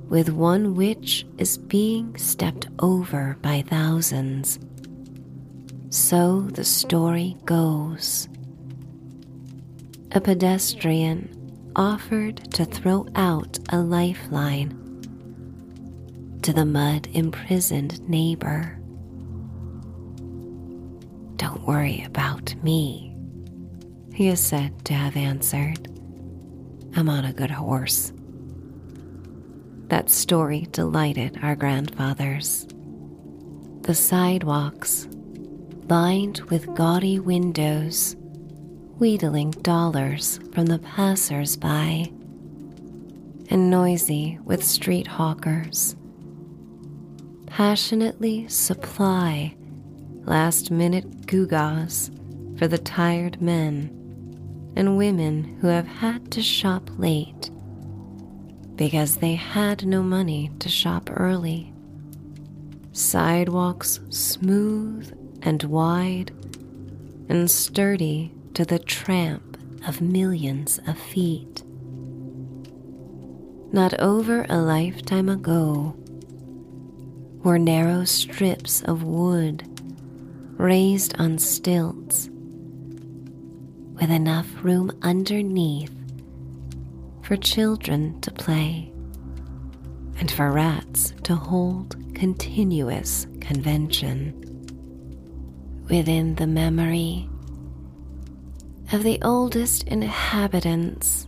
with 0.08 0.30
one 0.30 0.74
which 0.74 1.26
is 1.36 1.58
being 1.58 2.16
stepped 2.16 2.68
over 2.78 3.36
by 3.42 3.62
thousands 3.62 4.58
so 5.90 6.42
the 6.52 6.64
story 6.64 7.36
goes. 7.44 8.28
A 10.12 10.20
pedestrian 10.20 11.37
offered 11.76 12.52
to 12.52 12.64
throw 12.64 13.06
out 13.14 13.58
a 13.70 13.78
lifeline 13.78 14.70
to 16.42 16.52
the 16.52 16.64
mud 16.64 17.08
imprisoned 17.12 18.06
neighbor. 18.08 18.78
Don't 21.36 21.66
worry 21.66 22.02
about 22.04 22.54
me, 22.62 23.16
he 24.14 24.28
is 24.28 24.40
said 24.40 24.84
to 24.86 24.94
have 24.94 25.16
answered. 25.16 25.88
I'm 26.96 27.08
on 27.08 27.24
a 27.24 27.32
good 27.32 27.50
horse. 27.50 28.12
That 29.88 30.10
story 30.10 30.66
delighted 30.72 31.38
our 31.42 31.54
grandfathers. 31.54 32.66
The 33.82 33.94
sidewalks 33.94 35.08
lined 35.88 36.40
with 36.50 36.74
gaudy 36.74 37.18
windows, 37.18 38.16
wheedling 38.98 39.52
dollars 39.62 40.40
from 40.52 40.66
the 40.66 40.78
passers 40.80 41.56
by, 41.56 42.10
and 43.48 43.70
noisy 43.70 44.38
with 44.44 44.64
street 44.64 45.06
hawkers. 45.06 45.94
Passionately 47.46 48.48
supply 48.48 49.54
last 50.24 50.72
minute 50.72 51.26
gewgaws 51.26 52.10
for 52.58 52.66
the 52.66 52.78
tired 52.78 53.40
men 53.40 53.94
and 54.74 54.98
women 54.98 55.58
who 55.60 55.68
have 55.68 55.86
had 55.86 56.30
to 56.32 56.42
shop 56.42 56.90
late 56.98 57.50
because 58.74 59.16
they 59.16 59.34
had 59.34 59.86
no 59.86 60.02
money 60.02 60.50
to 60.58 60.68
shop 60.68 61.08
early. 61.14 61.72
Sidewalks 62.92 64.00
smooth 64.10 65.12
and 65.42 65.62
wide 65.62 66.32
and 67.28 67.48
sturdy 67.48 68.32
to 68.54 68.64
the 68.64 68.78
tramp 68.78 69.58
of 69.86 70.00
millions 70.00 70.80
of 70.86 70.98
feet. 70.98 71.62
Not 73.70 73.98
over 74.00 74.46
a 74.48 74.58
lifetime 74.58 75.28
ago 75.28 75.94
were 77.42 77.58
narrow 77.58 78.04
strips 78.04 78.82
of 78.82 79.02
wood 79.02 79.64
raised 80.56 81.18
on 81.20 81.38
stilts 81.38 82.28
with 84.00 84.10
enough 84.10 84.46
room 84.62 84.90
underneath 85.02 85.94
for 87.22 87.36
children 87.36 88.20
to 88.22 88.30
play 88.30 88.92
and 90.18 90.30
for 90.30 90.50
rats 90.50 91.12
to 91.24 91.34
hold 91.34 91.96
continuous 92.14 93.26
convention. 93.40 94.34
Within 95.88 96.34
the 96.34 96.46
memory 96.46 97.28
of 98.90 99.02
the 99.02 99.18
oldest 99.22 99.82
inhabitants 99.84 101.26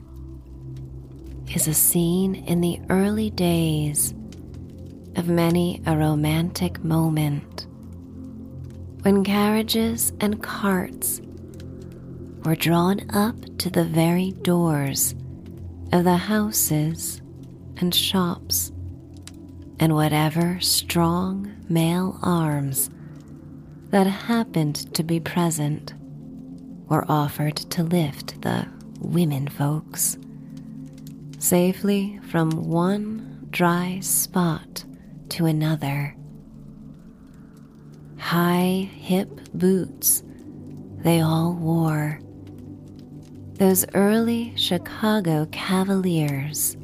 is 1.55 1.69
a 1.69 1.75
scene 1.75 2.35
in 2.35 2.63
the 2.63 2.81
early 2.89 3.29
days 3.29 4.15
of 5.17 5.29
many 5.29 5.83
a 5.87 5.95
romantic 5.95 6.83
moment 6.83 7.67
when 9.03 9.23
carriages 9.23 10.11
and 10.21 10.43
carts 10.43 11.21
were 12.45 12.57
drawn 12.57 12.99
up 13.11 13.37
to 13.59 13.69
the 13.69 13.85
very 13.85 14.33
doors 14.43 15.15
of 15.93 16.05
the 16.05 16.17
houses 16.17 17.21
and 17.77 17.95
shops, 17.95 18.73
and 19.79 19.95
whatever 19.95 20.59
strong 20.61 21.51
male 21.69 22.19
arms 22.23 22.91
that 23.91 24.07
happened 24.07 24.95
to 24.95 25.03
be 25.03 25.19
present 25.21 25.93
were 26.91 27.05
offered 27.09 27.57
to 27.57 27.85
lift 27.85 28.43
the 28.43 28.67
women 28.99 29.49
folks. 29.49 30.19
Safely 31.39 32.21
from 32.29 32.51
one 32.51 33.47
dry 33.51 34.01
spot 34.01 34.85
to 35.31 35.47
another. 35.47 36.15
High 38.19 38.91
hip 38.93 39.41
boots 39.55 40.23
they 40.99 41.21
all 41.21 41.55
wore. 41.55 42.21
Those 43.55 43.87
early 43.95 44.53
Chicago 44.57 45.47
Cavaliers, 45.53 46.77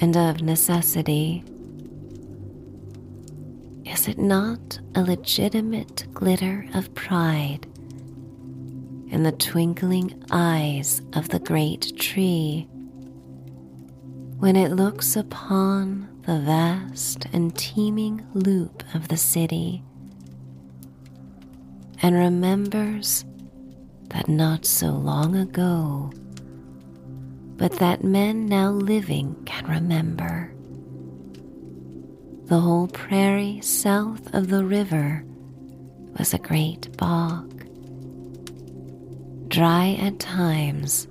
and 0.00 0.16
of 0.16 0.42
necessity, 0.42 1.42
is 3.84 4.08
it 4.08 4.18
not 4.18 4.78
a 4.94 5.02
legitimate 5.02 6.06
glitter 6.12 6.66
of 6.74 6.92
pride 6.94 7.66
in 9.10 9.22
the 9.22 9.32
twinkling 9.32 10.22
eyes 10.30 11.02
of 11.12 11.28
the 11.28 11.38
great 11.38 11.96
tree 11.98 12.66
when 14.38 14.56
it 14.56 14.72
looks 14.72 15.16
upon 15.16 16.08
the 16.26 16.38
vast 16.40 17.26
and 17.32 17.56
teeming 17.56 18.26
loop 18.34 18.82
of 18.94 19.08
the 19.08 19.16
city 19.16 19.82
and 22.02 22.14
remembers 22.14 23.24
that 24.08 24.28
not 24.28 24.64
so 24.66 24.88
long 24.90 25.36
ago, 25.36 26.12
but 27.56 27.72
that 27.78 28.04
men 28.04 28.46
now 28.46 28.70
living 28.70 29.34
can 29.46 29.66
remember. 29.66 30.52
The 32.46 32.60
whole 32.60 32.88
prairie 32.88 33.60
south 33.62 34.34
of 34.34 34.48
the 34.48 34.64
river 34.64 35.24
was 36.18 36.34
a 36.34 36.38
great 36.38 36.94
bog, 36.96 37.53
dry 39.54 39.96
at 40.00 40.18
times, 40.18 41.06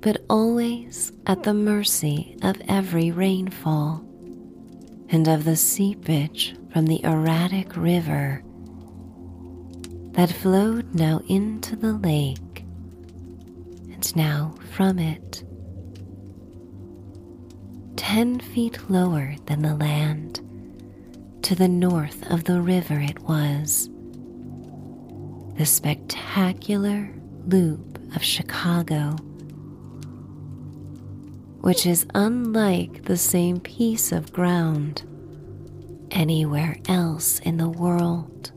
but 0.00 0.24
always 0.28 1.12
at 1.28 1.44
the 1.44 1.54
mercy 1.54 2.36
of 2.42 2.60
every 2.66 3.12
rainfall 3.12 4.04
and 5.10 5.28
of 5.28 5.44
the 5.44 5.54
seepage 5.54 6.56
from 6.72 6.86
the 6.86 7.00
erratic 7.04 7.76
river 7.76 8.42
that 10.10 10.28
flowed 10.28 10.92
now 10.92 11.20
into 11.28 11.76
the 11.76 11.92
lake 11.92 12.64
and 13.92 14.16
now 14.16 14.52
from 14.72 14.98
it. 14.98 15.44
Ten 17.94 18.40
feet 18.40 18.90
lower 18.90 19.36
than 19.46 19.62
the 19.62 19.76
land, 19.76 20.40
to 21.42 21.54
the 21.54 21.68
north 21.68 22.28
of 22.28 22.42
the 22.42 22.60
river 22.60 22.98
it 22.98 23.20
was, 23.20 23.88
the 25.56 25.66
spectacular 25.66 27.12
loop 27.46 27.98
of 28.16 28.22
Chicago, 28.22 29.16
which 31.60 31.86
is 31.86 32.06
unlike 32.14 33.04
the 33.04 33.16
same 33.16 33.60
piece 33.60 34.12
of 34.12 34.32
ground 34.32 35.02
anywhere 36.10 36.76
else 36.88 37.38
in 37.40 37.56
the 37.56 37.68
world 37.68 38.52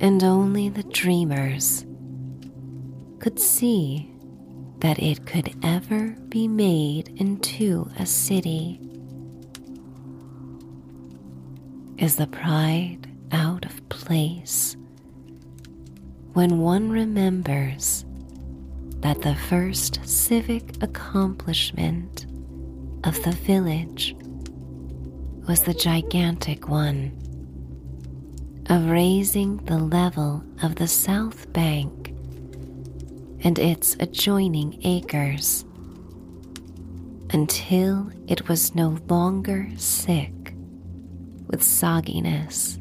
and 0.00 0.24
only 0.24 0.70
the 0.70 0.82
dreamers 0.84 1.84
could 3.18 3.38
see 3.38 4.10
that 4.78 4.98
it 4.98 5.26
could 5.26 5.54
ever 5.62 6.16
be 6.30 6.48
made 6.48 7.08
into 7.20 7.88
a 7.98 8.06
city. 8.06 8.80
Is 11.98 12.16
the 12.16 12.26
pride 12.26 13.10
out 13.30 13.66
of 13.66 13.86
place 13.90 14.74
when 16.32 16.58
one 16.58 16.90
remembers 16.90 18.04
that 19.00 19.22
the 19.22 19.34
first 19.34 19.98
civic 20.08 20.82
accomplishment 20.82 22.26
of 23.04 23.20
the 23.24 23.32
village 23.32 24.14
was 25.48 25.62
the 25.62 25.74
gigantic 25.74 26.68
one 26.68 27.10
of 28.68 28.88
raising 28.90 29.56
the 29.64 29.78
level 29.78 30.44
of 30.62 30.76
the 30.76 30.86
south 30.86 31.52
bank 31.52 32.14
and 33.42 33.58
its 33.58 33.96
adjoining 33.98 34.78
acres 34.84 35.64
until 37.32 38.10
it 38.28 38.48
was 38.48 38.74
no 38.74 38.98
longer 39.08 39.68
sick 39.76 40.54
with 41.48 41.60
sogginess. 41.62 42.79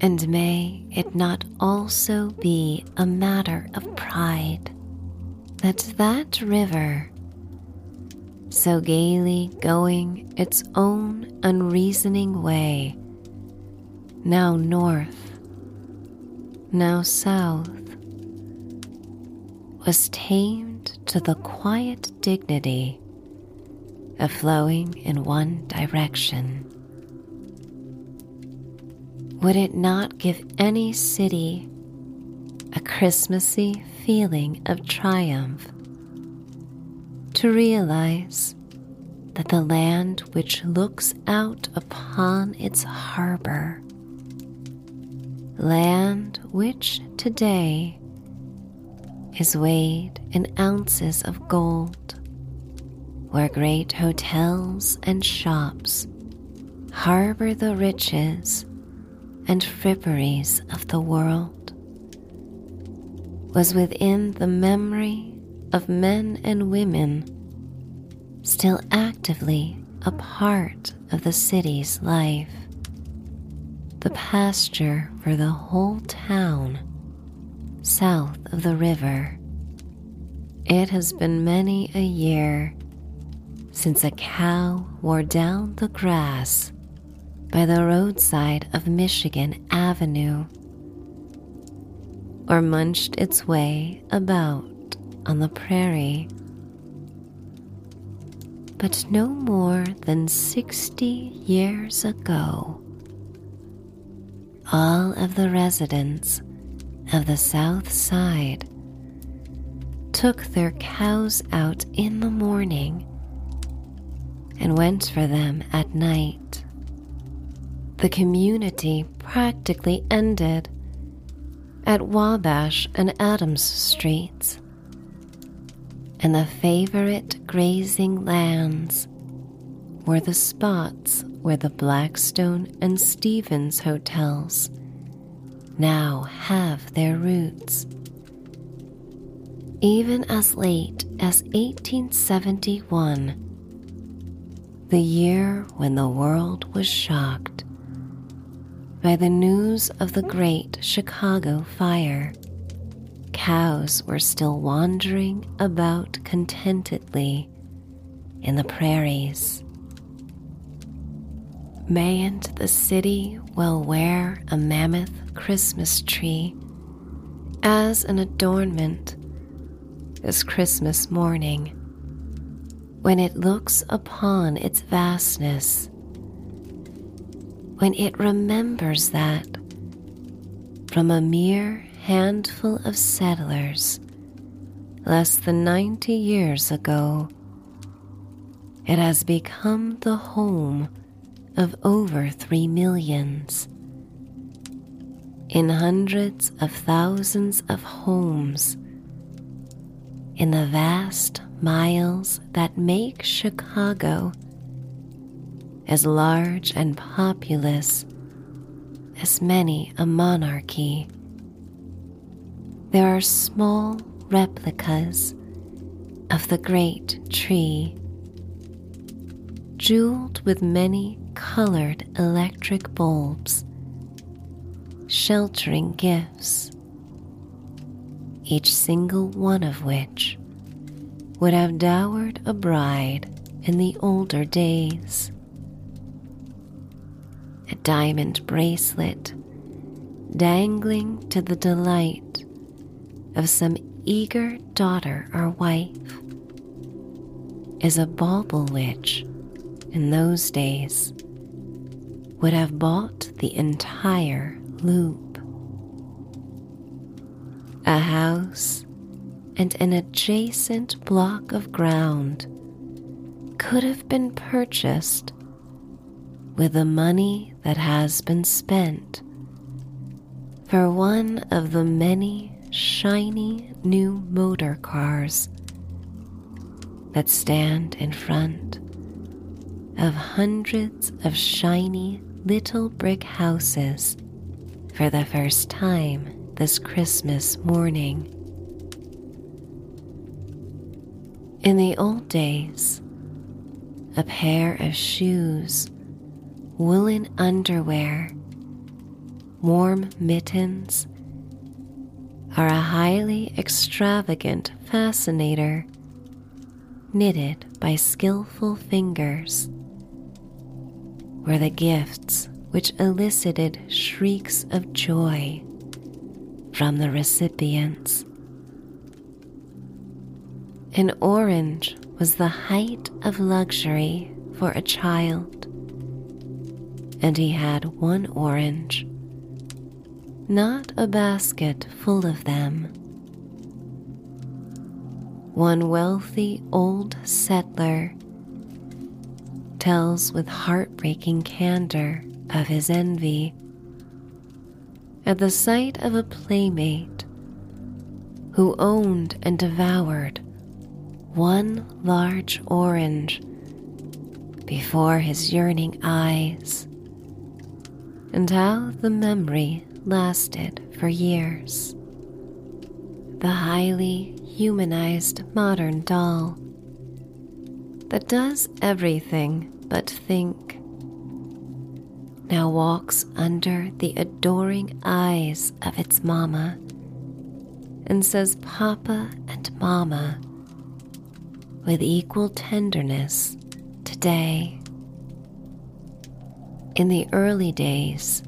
And 0.00 0.28
may 0.28 0.84
it 0.90 1.14
not 1.14 1.44
also 1.58 2.30
be 2.30 2.84
a 2.96 3.06
matter 3.06 3.68
of 3.74 3.96
pride 3.96 4.70
that 5.62 5.78
that 5.96 6.40
river, 6.42 7.10
so 8.50 8.80
gaily 8.80 9.50
going 9.60 10.32
its 10.36 10.62
own 10.74 11.40
unreasoning 11.42 12.42
way, 12.42 12.94
now 14.24 14.56
north, 14.56 15.32
now 16.72 17.00
south, 17.02 17.70
was 19.86 20.08
tamed 20.10 20.98
to 21.06 21.20
the 21.20 21.36
quiet 21.36 22.10
dignity 22.20 23.00
of 24.18 24.30
flowing 24.30 24.94
in 24.98 25.24
one 25.24 25.66
direction. 25.68 26.65
Would 29.42 29.56
it 29.56 29.74
not 29.74 30.18
give 30.18 30.44
any 30.58 30.92
city 30.92 31.68
a 32.74 32.80
Christmassy 32.80 33.82
feeling 34.04 34.62
of 34.66 34.86
triumph 34.86 35.66
to 37.34 37.52
realize 37.52 38.54
that 39.34 39.48
the 39.48 39.60
land 39.60 40.20
which 40.32 40.64
looks 40.64 41.14
out 41.26 41.68
upon 41.74 42.54
its 42.54 42.82
harbor 42.82 43.82
land 45.58 46.38
which 46.52 47.00
today 47.16 47.98
is 49.38 49.56
weighed 49.56 50.20
in 50.32 50.46
ounces 50.58 51.22
of 51.22 51.48
gold, 51.48 52.14
where 53.30 53.48
great 53.48 53.92
hotels 53.92 54.98
and 55.04 55.24
shops 55.24 56.06
harbor 56.92 57.54
the 57.54 57.74
riches 57.74 58.65
and 59.48 59.62
fripperies 59.62 60.60
of 60.74 60.86
the 60.88 61.00
world. 61.00 61.72
was 63.54 63.74
within 63.74 64.32
the 64.32 64.46
memory 64.46 65.32
of 65.72 65.88
men 65.88 66.38
and 66.44 66.70
women 66.70 67.24
still 68.42 68.80
actively 68.90 69.76
a 70.02 70.12
part 70.12 70.92
of 71.10 71.24
the 71.24 71.32
city's 71.32 72.00
life. 72.02 72.52
The 74.00 74.10
pasture 74.10 75.10
for 75.22 75.36
the 75.36 75.50
whole 75.50 76.00
town 76.00 76.78
south 77.82 78.38
of 78.52 78.62
the 78.62 78.76
river. 78.76 79.38
It 80.64 80.90
has 80.90 81.12
been 81.12 81.44
many 81.44 81.90
a 81.94 82.02
year 82.02 82.74
since 83.72 84.04
a 84.04 84.10
cow 84.10 84.86
wore 85.02 85.22
down 85.22 85.76
the 85.76 85.88
grass 85.88 86.72
by 87.50 87.66
the 87.66 87.84
roadside 87.84 88.68
of 88.72 88.86
Michigan 88.86 89.66
Avenue 89.70 90.44
or 92.48 92.62
munched 92.62 93.16
its 93.16 93.46
way 93.46 94.02
about 94.10 94.96
on 95.26 95.40
the 95.40 95.48
prairie 95.48 96.28
but 98.78 99.06
no 99.10 99.26
more 99.26 99.84
than 100.02 100.28
60 100.28 101.04
years 101.04 102.04
ago, 102.04 102.82
all 104.72 105.12
of 105.12 105.34
the 105.34 105.48
residents 105.48 106.42
of 107.12 107.26
the 107.26 107.36
South 107.36 107.90
Side 107.90 108.68
took 110.12 110.44
their 110.44 110.72
cows 110.72 111.42
out 111.52 111.84
in 111.94 112.20
the 112.20 112.30
morning 112.30 113.06
and 114.60 114.76
went 114.76 115.10
for 115.12 115.26
them 115.26 115.64
at 115.72 115.94
night. 115.94 116.64
The 117.98 118.08
community 118.08 119.06
practically 119.18 120.04
ended 120.10 120.68
at 121.86 122.02
Wabash 122.02 122.88
and 122.94 123.14
Adams 123.20 123.62
Streets 123.62 124.58
and 126.20 126.34
the 126.34 126.46
favorite 126.46 127.46
grazing 127.46 128.24
lands 128.24 129.06
were 130.06 130.20
the 130.20 130.34
spots 130.34 131.24
where 131.42 131.56
the 131.56 131.70
Blackstone 131.70 132.68
and 132.80 133.00
Stevens 133.00 133.80
hotels 133.80 134.70
now 135.78 136.22
have 136.22 136.94
their 136.94 137.16
roots. 137.16 137.86
Even 139.80 140.24
as 140.30 140.54
late 140.54 141.04
as 141.20 141.42
1871, 141.44 143.42
the 144.88 145.00
year 145.00 145.66
when 145.76 145.94
the 145.96 146.08
world 146.08 146.74
was 146.74 146.86
shocked 146.88 147.64
by 149.06 149.14
the 149.14 149.30
news 149.30 149.88
of 150.00 150.14
the 150.14 150.22
Great 150.22 150.78
Chicago 150.80 151.64
Fire 151.78 152.32
cows 153.32 154.02
were 154.02 154.18
still 154.18 154.58
wandering 154.58 155.46
about 155.60 156.18
contentedly 156.24 157.48
in 158.42 158.56
the 158.56 158.64
prairies. 158.64 159.62
Mayn't 161.88 162.56
the 162.56 162.66
city 162.66 163.38
well 163.54 163.80
wear 163.80 164.42
a 164.48 164.56
mammoth 164.56 165.34
Christmas 165.34 166.02
tree 166.02 166.56
as 167.62 168.02
an 168.02 168.18
adornment 168.18 169.14
this 170.20 170.42
Christmas 170.42 171.12
morning 171.12 171.66
when 173.02 173.20
it 173.20 173.36
looks 173.36 173.84
upon 173.88 174.56
its 174.56 174.80
vastness, 174.80 175.90
when 177.78 177.92
it 177.94 178.18
remembers 178.18 179.10
that 179.10 179.46
from 180.90 181.10
a 181.10 181.20
mere 181.20 181.86
handful 182.02 182.76
of 182.86 182.96
settlers 182.96 184.00
less 185.04 185.36
than 185.36 185.62
90 185.62 186.12
years 186.12 186.70
ago, 186.70 187.28
it 188.86 188.98
has 188.98 189.24
become 189.24 189.98
the 190.00 190.16
home 190.16 190.88
of 191.56 191.74
over 191.82 192.30
three 192.30 192.66
millions. 192.66 193.68
In 195.50 195.68
hundreds 195.68 196.52
of 196.60 196.72
thousands 196.72 197.62
of 197.68 197.82
homes, 197.82 198.76
in 200.36 200.50
the 200.50 200.66
vast 200.66 201.42
miles 201.60 202.40
that 202.52 202.78
make 202.78 203.22
Chicago 203.22 204.32
as 205.88 206.06
large 206.06 206.74
and 206.76 206.96
populous 206.96 208.04
as 209.20 209.40
many 209.40 209.92
a 209.98 210.06
monarchy 210.06 211.08
there 212.96 213.14
are 213.14 213.20
small 213.20 214.00
replicas 214.30 215.34
of 216.30 216.48
the 216.48 216.56
great 216.56 217.20
tree, 217.30 217.94
jeweled 219.76 220.40
with 220.46 220.62
many 220.62 221.18
colored 221.34 222.08
electric 222.18 222.94
bulbs, 222.94 223.64
sheltering 225.08 225.92
gifts, 225.92 226.70
each 228.44 228.72
single 228.74 229.28
one 229.28 229.62
of 229.62 229.84
which 229.84 230.38
would 231.38 231.52
have 231.52 231.78
dowered 231.78 232.40
a 232.46 232.54
bride 232.54 233.28
in 233.64 233.76
the 233.76 233.96
older 234.00 234.44
days. 234.44 235.32
A 237.68 237.74
diamond 237.76 238.46
bracelet 238.46 239.34
dangling 240.36 241.28
to 241.30 241.42
the 241.42 241.56
delight 241.56 242.44
of 243.34 243.48
some 243.48 243.76
eager 244.04 244.56
daughter 244.74 245.28
or 245.34 245.50
wife 245.50 245.96
is 247.80 247.98
a 247.98 248.06
bauble 248.06 248.66
which, 248.66 249.22
in 249.90 250.10
those 250.10 250.50
days, 250.50 251.12
would 252.40 252.52
have 252.52 252.78
bought 252.78 253.30
the 253.38 253.54
entire 253.54 254.58
loop. 254.82 255.38
A 257.84 257.98
house 257.98 258.84
and 259.56 259.74
an 259.80 259.92
adjacent 259.92 261.04
block 261.04 261.52
of 261.52 261.72
ground 261.72 262.46
could 263.58 263.82
have 263.82 264.08
been 264.08 264.30
purchased 264.32 265.32
with 266.56 266.74
the 266.74 266.84
money 266.84 267.54
that 267.66 267.76
has 267.76 268.20
been 268.20 268.44
spent 268.44 269.22
for 270.68 270.88
one 270.88 271.38
of 271.50 271.72
the 271.72 271.82
many 271.82 272.52
shiny 272.70 273.72
new 273.82 274.24
motor 274.30 274.78
cars 274.82 275.48
that 277.10 277.28
stand 277.28 277.96
in 277.96 278.12
front 278.12 278.76
of 279.98 280.14
hundreds 280.14 281.10
of 281.24 281.36
shiny 281.36 282.22
little 282.44 282.88
brick 282.88 283.24
houses 283.24 284.16
for 284.94 285.10
the 285.10 285.24
first 285.24 285.68
time 285.68 286.54
this 286.54 286.78
Christmas 286.78 287.58
morning. 287.58 288.32
In 291.62 291.76
the 291.76 291.96
old 291.96 292.28
days, 292.28 293.02
a 294.16 294.22
pair 294.22 294.76
of 294.78 294.94
shoes, 294.94 295.90
woolen 296.78 297.28
underwear, 297.38 298.30
warm 299.62 300.10
mittens, 300.20 301.06
are 302.56 302.66
a 302.66 302.80
highly 302.80 303.52
extravagant 303.58 304.72
fascinator 304.84 305.86
knitted 307.12 307.64
by 307.80 307.96
skillful 307.96 308.76
fingers, 308.76 309.68
were 311.46 311.58
the 311.58 311.70
gifts 311.70 312.48
which 312.70 312.92
elicited 312.98 313.80
shrieks 313.88 314.66
of 314.70 314.92
joy 314.92 315.62
from 316.74 316.98
the 316.98 317.10
recipients. 317.10 318.24
An 320.94 321.12
orange 321.20 321.96
was 322.18 322.34
the 322.34 322.48
height 322.48 323.10
of 323.22 323.40
luxury 323.40 324.30
for 324.54 324.72
a 324.72 324.82
child, 324.82 325.66
and 327.22 327.36
he 327.36 327.50
had 327.50 327.84
one 327.84 328.26
orange 328.28 329.06
not 330.48 330.92
a 330.96 331.08
basket 331.08 331.88
full 331.98 332.24
of 332.24 332.44
them. 332.44 332.84
One 335.54 335.88
wealthy 335.88 336.62
old 336.72 337.16
settler 337.24 338.14
tells 339.80 340.32
with 340.32 340.46
heartbreaking 340.46 341.42
candor 341.42 342.22
of 342.50 342.68
his 342.68 342.90
envy 342.90 343.54
at 345.24 345.38
the 345.38 345.50
sight 345.50 346.00
of 346.02 346.14
a 346.14 346.22
playmate 346.22 347.24
who 348.52 348.76
owned 348.78 349.36
and 349.42 349.58
devoured 349.58 350.38
one 351.34 351.84
large 352.04 352.62
orange 352.66 353.42
before 354.64 355.18
his 355.18 355.52
yearning 355.52 355.98
eyes, 356.02 356.86
and 358.36 358.50
how 358.50 358.92
the 359.00 359.08
memory 359.08 359.82
lasted 360.04 360.80
for 361.00 361.08
years. 361.08 361.94
the 363.38 363.48
highly 363.48 364.34
humanized 364.44 365.42
modern 365.54 366.02
doll 366.02 366.56
that 368.08 368.28
does 368.28 368.68
everything 368.82 369.72
but 369.88 370.10
think, 370.10 370.78
now 372.50 372.68
walks 372.68 373.24
under 373.36 373.90
the 373.98 374.12
adoring 374.16 375.00
eyes 375.02 375.72
of 375.82 375.98
its 375.98 376.22
mama 376.22 376.78
and 378.06 378.24
says 378.24 378.56
Papa 378.56 379.30
and 379.48 379.78
Mama 379.78 380.38
with 381.84 382.02
equal 382.02 382.50
tenderness 382.50 383.56
today. 384.04 384.78
In 386.96 387.08
the 387.08 387.28
early 387.34 387.72
days, 387.72 388.42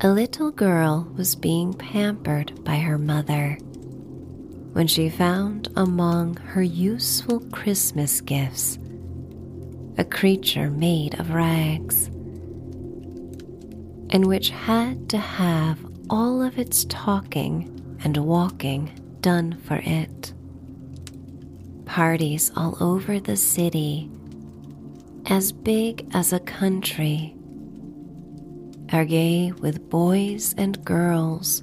a 0.00 0.10
little 0.10 0.50
girl 0.50 1.06
was 1.16 1.36
being 1.36 1.72
pampered 1.72 2.64
by 2.64 2.78
her 2.78 2.98
mother 2.98 3.56
when 4.72 4.88
she 4.88 5.08
found 5.08 5.68
among 5.76 6.38
her 6.38 6.62
useful 6.62 7.38
Christmas 7.52 8.20
gifts 8.20 8.80
a 9.96 10.02
creature 10.02 10.70
made 10.70 11.20
of 11.20 11.30
rags 11.30 12.06
and 14.10 14.26
which 14.26 14.50
had 14.50 15.08
to 15.10 15.18
have 15.18 15.78
all 16.10 16.42
of 16.42 16.58
its 16.58 16.84
talking 16.86 17.96
and 18.02 18.16
walking 18.16 18.90
done 19.20 19.56
for 19.60 19.76
it. 19.84 20.32
Parties 21.84 22.50
all 22.56 22.76
over 22.82 23.20
the 23.20 23.36
city, 23.36 24.10
as 25.30 25.52
big 25.52 26.04
as 26.12 26.32
a 26.32 26.40
country, 26.40 27.32
are 28.92 29.04
gay 29.04 29.52
with 29.52 29.88
boys 29.88 30.56
and 30.58 30.84
girls 30.84 31.62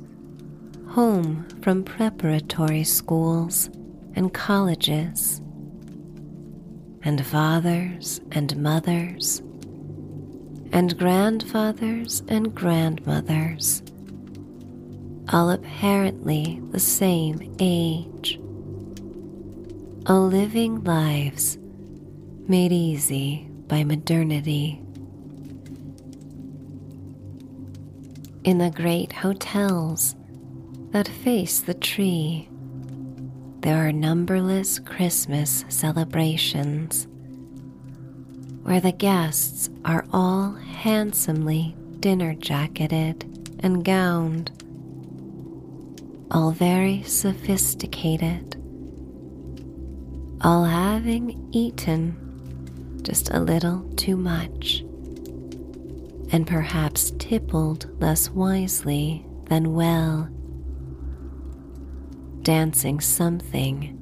home 0.88 1.46
from 1.62 1.84
preparatory 1.84 2.86
schools 2.86 3.70
and 4.16 4.34
colleges, 4.34 5.42
and 7.04 7.26
fathers 7.26 8.22
and 8.32 8.56
mothers, 8.56 9.40
and 10.72 10.98
grandfathers 10.98 12.24
and 12.30 12.56
grandmothers, 12.56 13.84
all 15.34 15.50
apparently 15.50 16.62
the 16.72 16.80
same 16.80 17.54
age, 17.60 18.40
all 20.06 20.26
living 20.28 20.82
lives 20.86 21.58
made 22.48 22.72
easy 22.72 23.47
by 23.68 23.84
modernity. 23.84 24.82
In 28.44 28.60
the 28.60 28.72
great 28.72 29.12
hotels 29.12 30.16
that 30.92 31.08
face 31.08 31.60
the 31.60 31.74
tree, 31.74 32.48
there 33.62 33.86
are 33.86 33.92
numberless 33.92 34.80
Christmas 34.80 35.66
celebrations 35.68 37.08
where 38.64 38.80
the 38.80 38.92
guests 38.92 39.70
are 39.84 40.06
all 40.14 40.54
handsomely 40.54 41.76
dinner 42.00 42.34
jacketed 42.36 43.58
and 43.60 43.84
gowned, 43.84 44.52
all 46.32 46.52
very 46.52 47.02
sophisticated, 47.04 48.56
all 50.42 50.64
having 50.66 51.50
eaten 51.52 52.27
just 53.08 53.30
a 53.30 53.40
little 53.40 53.90
too 53.96 54.18
much, 54.18 54.82
and 56.34 56.46
perhaps 56.46 57.12
tippled 57.12 57.90
less 58.02 58.30
wisely 58.30 59.26
than 59.46 59.74
well 59.74 60.30
dancing 62.42 63.00
something 63.00 63.94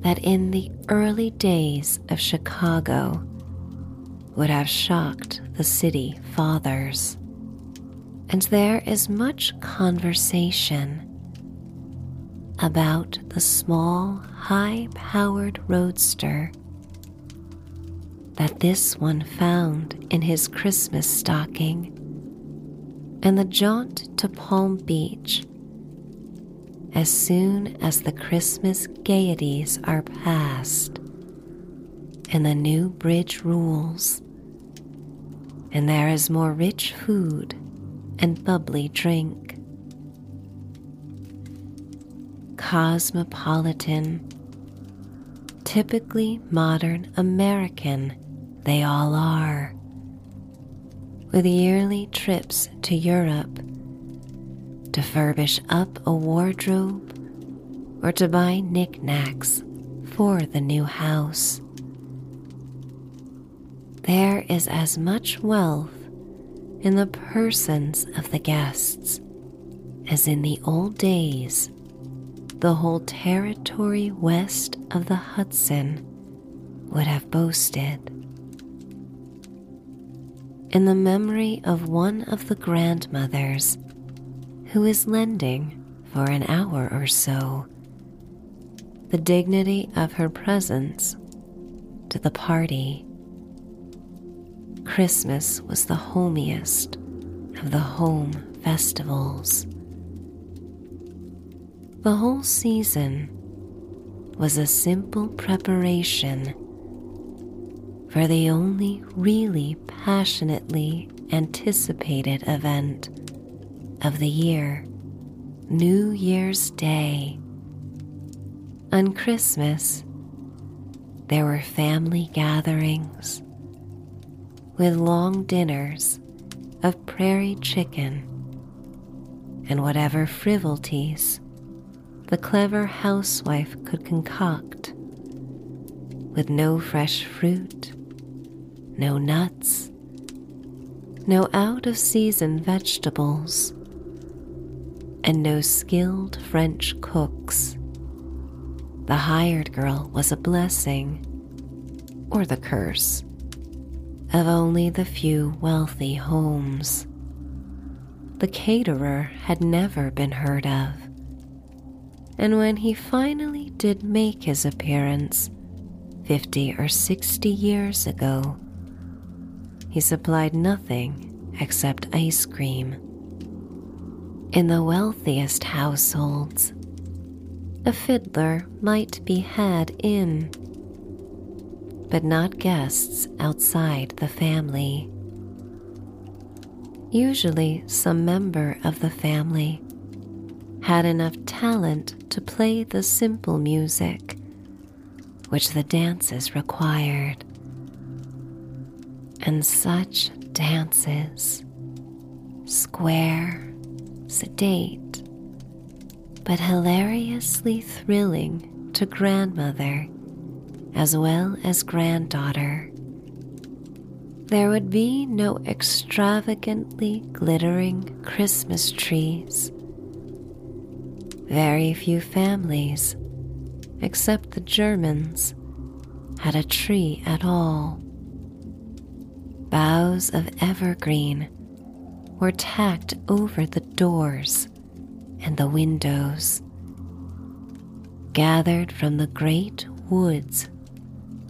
that 0.00 0.18
in 0.20 0.50
the 0.50 0.70
early 0.88 1.30
days 1.32 2.00
of 2.08 2.18
Chicago 2.18 3.22
would 4.34 4.48
have 4.48 4.68
shocked 4.68 5.42
the 5.58 5.64
city 5.64 6.18
fathers. 6.32 7.18
And 8.30 8.40
there 8.48 8.82
is 8.86 9.10
much 9.10 9.58
conversation 9.60 11.10
about 12.60 13.18
the 13.28 13.40
small, 13.40 14.16
high 14.16 14.88
powered 14.94 15.60
roadster 15.68 16.50
that 18.34 18.60
this 18.60 18.96
one 18.98 19.22
found 19.22 20.06
in 20.10 20.22
his 20.22 20.48
Christmas 20.48 21.08
stocking 21.08 21.90
and 23.22 23.38
the 23.38 23.44
jaunt 23.44 24.16
to 24.18 24.28
Palm 24.28 24.76
Beach 24.76 25.44
as 26.94 27.10
soon 27.10 27.76
as 27.82 28.02
the 28.02 28.12
Christmas 28.12 28.86
gaieties 29.02 29.80
are 29.84 30.02
past 30.02 30.98
and 32.30 32.44
the 32.46 32.54
new 32.54 32.90
bridge 32.90 33.42
rules, 33.42 34.20
and 35.72 35.88
there 35.88 36.08
is 36.08 36.30
more 36.30 36.52
rich 36.52 36.92
food 36.92 37.54
and 38.18 38.44
bubbly 38.44 38.88
drink. 38.88 39.56
Cosmopolitan, 42.56 44.28
typically 45.64 46.40
modern 46.50 47.12
American, 47.16 48.16
they 48.64 48.82
all 48.82 49.14
are, 49.14 49.74
with 51.32 51.46
yearly 51.46 52.08
trips 52.12 52.68
to 52.82 52.94
Europe 52.94 53.56
to 54.92 55.02
furbish 55.02 55.60
up 55.68 55.98
a 56.06 56.12
wardrobe 56.12 57.10
or 58.02 58.12
to 58.12 58.28
buy 58.28 58.60
knickknacks 58.60 59.62
for 60.12 60.40
the 60.40 60.60
new 60.60 60.84
house. 60.84 61.60
There 64.02 64.44
is 64.48 64.68
as 64.68 64.96
much 64.98 65.40
wealth 65.40 65.90
in 66.80 66.94
the 66.94 67.06
persons 67.06 68.04
of 68.16 68.30
the 68.30 68.38
guests 68.38 69.20
as 70.08 70.28
in 70.28 70.42
the 70.42 70.60
old 70.64 70.98
days 70.98 71.70
the 72.60 72.74
whole 72.74 73.00
territory 73.00 74.10
west 74.10 74.76
of 74.92 75.06
the 75.06 75.16
Hudson 75.16 76.02
would 76.90 77.06
have 77.06 77.30
boasted. 77.30 78.13
In 80.74 80.86
the 80.86 80.94
memory 80.96 81.60
of 81.62 81.88
one 81.88 82.22
of 82.22 82.48
the 82.48 82.56
grandmothers 82.56 83.78
who 84.72 84.82
is 84.82 85.06
lending 85.06 85.84
for 86.12 86.24
an 86.28 86.42
hour 86.50 86.88
or 86.90 87.06
so 87.06 87.68
the 89.10 89.18
dignity 89.18 89.88
of 89.94 90.14
her 90.14 90.28
presence 90.28 91.14
to 92.08 92.18
the 92.18 92.32
party. 92.32 93.06
Christmas 94.84 95.60
was 95.60 95.86
the 95.86 95.94
homiest 95.94 96.96
of 96.96 97.70
the 97.70 97.78
home 97.78 98.32
festivals. 98.64 99.68
The 102.00 102.16
whole 102.16 102.42
season 102.42 103.30
was 104.36 104.58
a 104.58 104.66
simple 104.66 105.28
preparation 105.28 106.52
for 108.14 108.28
the 108.28 108.48
only 108.48 109.02
really 109.16 109.74
passionately 109.88 111.10
anticipated 111.32 112.44
event 112.46 113.08
of 114.02 114.20
the 114.20 114.28
year, 114.28 114.84
New 115.68 116.12
Year's 116.12 116.70
Day. 116.70 117.40
On 118.92 119.12
Christmas, 119.14 120.04
there 121.26 121.44
were 121.44 121.60
family 121.60 122.30
gatherings 122.32 123.42
with 124.76 124.94
long 124.94 125.42
dinners 125.42 126.20
of 126.84 127.06
prairie 127.06 127.56
chicken 127.56 128.22
and 129.68 129.82
whatever 129.82 130.24
frivolities 130.24 131.40
the 132.28 132.38
clever 132.38 132.86
housewife 132.86 133.74
could 133.84 134.04
concoct, 134.04 134.92
with 136.36 136.48
no 136.48 136.78
fresh 136.78 137.24
fruit, 137.24 137.92
no 138.96 139.18
nuts, 139.18 139.90
no 141.26 141.48
out 141.52 141.86
of 141.86 141.98
season 141.98 142.60
vegetables 142.60 143.72
and 145.24 145.42
no 145.42 145.60
skilled 145.60 146.40
French 146.42 147.00
cooks. 147.00 147.76
The 149.06 149.16
hired 149.16 149.72
girl 149.72 150.10
was 150.12 150.30
a 150.30 150.36
blessing, 150.36 151.26
or 152.30 152.44
the 152.44 152.56
curse, 152.56 153.24
of 154.32 154.46
only 154.46 154.90
the 154.90 155.04
few 155.04 155.56
wealthy 155.60 156.14
homes. 156.14 157.06
The 158.38 158.48
caterer 158.48 159.30
had 159.44 159.62
never 159.62 160.10
been 160.10 160.32
heard 160.32 160.66
of, 160.66 160.94
and 162.36 162.58
when 162.58 162.76
he 162.76 162.92
finally 162.92 163.70
did 163.70 164.02
make 164.02 164.42
his 164.44 164.64
appearance, 164.64 165.50
fifty 166.24 166.74
or 166.78 166.88
sixty 166.88 167.50
years 167.50 168.06
ago, 168.06 168.58
he 169.94 170.00
supplied 170.00 170.52
nothing 170.54 171.54
except 171.60 172.08
ice 172.12 172.44
cream 172.44 172.94
in 174.52 174.66
the 174.66 174.82
wealthiest 174.82 175.62
households 175.62 176.72
a 177.86 177.92
fiddler 177.92 178.66
might 178.80 179.24
be 179.24 179.38
had 179.38 179.94
in, 180.02 180.50
but 182.10 182.24
not 182.24 182.58
guests 182.58 183.28
outside 183.38 184.08
the 184.16 184.26
family. 184.26 185.08
Usually, 187.12 187.84
some 187.86 188.24
member 188.24 188.78
of 188.82 188.98
the 188.98 189.10
family 189.10 189.80
had 190.82 191.04
enough 191.04 191.36
talent 191.46 192.28
to 192.32 192.40
play 192.40 192.82
the 192.82 193.04
simple 193.04 193.58
music 193.58 194.38
which 195.50 195.70
the 195.70 195.84
dances 195.84 196.56
required. 196.56 197.44
And 199.44 199.64
such 199.64 200.30
dances, 200.52 201.64
square, 202.64 203.72
sedate, 204.26 205.22
but 206.44 206.58
hilariously 206.58 207.80
thrilling 207.82 208.90
to 208.94 209.06
grandmother 209.06 210.08
as 210.94 211.16
well 211.16 211.56
as 211.64 211.82
granddaughter. 211.82 212.90
There 214.46 214.68
would 214.68 214.90
be 214.90 215.26
no 215.26 215.58
extravagantly 215.66 217.20
glittering 217.32 218.22
Christmas 218.22 218.92
trees. 218.92 219.72
Very 221.48 221.94
few 221.94 222.20
families, 222.20 223.16
except 224.00 224.52
the 224.52 224.60
Germans, 224.60 225.54
had 226.38 226.54
a 226.54 226.62
tree 226.62 227.22
at 227.26 227.44
all. 227.44 228.03
Boughs 229.74 230.30
of 230.30 230.48
evergreen 230.62 231.48
were 232.38 232.52
tacked 232.52 233.14
over 233.28 233.66
the 233.66 233.80
doors 233.80 234.68
and 235.40 235.56
the 235.56 235.66
windows, 235.66 236.62
gathered 238.32 238.92
from 238.92 239.16
the 239.16 239.26
great 239.26 239.88
woods 240.08 240.68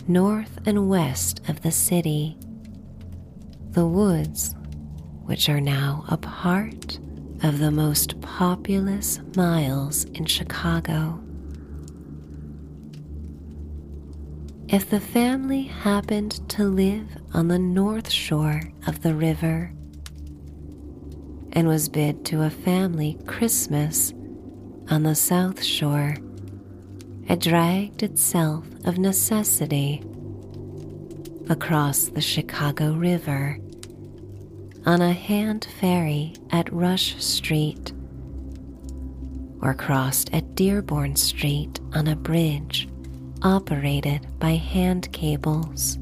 north 0.09 0.59
and 0.65 0.89
west 0.89 1.43
of 1.51 1.61
the 1.61 1.71
city. 1.71 2.39
The 3.73 3.87
woods, 3.87 4.55
which 5.25 5.51
are 5.51 5.61
now 5.61 6.07
a 6.09 6.17
part 6.17 6.99
of 7.43 7.59
the 7.59 7.71
most 7.71 8.19
populous 8.23 9.21
miles 9.37 10.05
in 10.05 10.25
Chicago. 10.25 11.23
If 14.69 14.89
the 14.89 15.01
family 15.01 15.65
happened 15.65 16.49
to 16.51 16.65
live 16.65 17.07
on 17.35 17.49
the 17.49 17.59
north 17.59 18.11
shore 18.11 18.63
of 18.87 19.03
the 19.03 19.15
river 19.15 19.73
and 21.53 21.69
was 21.69 21.91
bid 21.91 22.25
to 22.27 22.43
a 22.43 22.51
family 22.51 23.19
Christmas 23.27 24.15
on 24.89 25.03
the 25.03 25.15
south 25.15 25.63
shore, 25.63 26.17
it 27.29 27.41
dragged 27.41 28.03
itself 28.03 28.67
of 28.87 28.97
necessity 28.97 30.03
across 31.51 32.07
the 32.09 32.23
Chicago 32.23 32.95
River 32.95 33.59
on 34.87 35.03
a 35.03 35.13
hand 35.13 35.69
ferry 35.79 36.33
at 36.51 36.73
Rush 36.73 37.23
Street 37.23 37.93
or 39.61 39.75
crossed 39.75 40.33
at 40.33 40.55
Dearborn 40.55 41.17
Street 41.17 41.81
on 41.93 42.09
a 42.09 42.17
bridge 42.17 42.89
operated 43.45 44.27
by 44.41 44.53
hand 44.53 45.13
cables. 45.13 45.97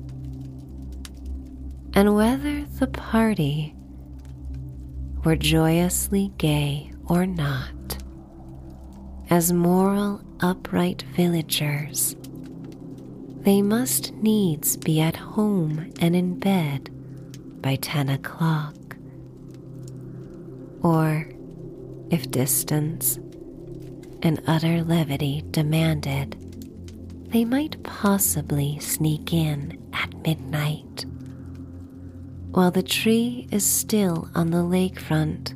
And 1.95 2.15
whether 2.15 2.65
the 2.65 2.87
party 2.87 3.75
were 5.25 5.37
joyously 5.37 6.33
gay 6.39 6.93
or 7.07 7.27
not, 7.27 7.99
as 9.29 9.53
moral, 9.53 10.23
upright 10.41 11.03
villagers, 11.15 12.17
they 13.41 13.61
must 13.61 14.15
needs 14.15 14.77
be 14.77 15.01
at 15.01 15.17
home 15.17 15.93
and 16.01 16.15
in 16.15 16.39
bed 16.39 16.91
by 17.61 17.77
ten 17.77 18.09
o'clock. 18.09 18.75
Or, 20.83 21.29
if 22.11 22.31
distance 22.31 23.17
and 24.23 24.41
utter 24.47 24.83
levity 24.85 25.45
demanded, 25.51 26.37
they 27.33 27.45
might 27.45 27.83
possibly 27.83 28.79
sneak 28.79 29.33
in 29.33 29.83
at 29.93 30.15
midnight. 30.23 31.05
While 32.51 32.71
the 32.71 32.83
tree 32.83 33.49
is 33.51 33.65
still 33.65 34.29
on 34.35 34.51
the 34.51 34.59
lakefront, 34.59 35.55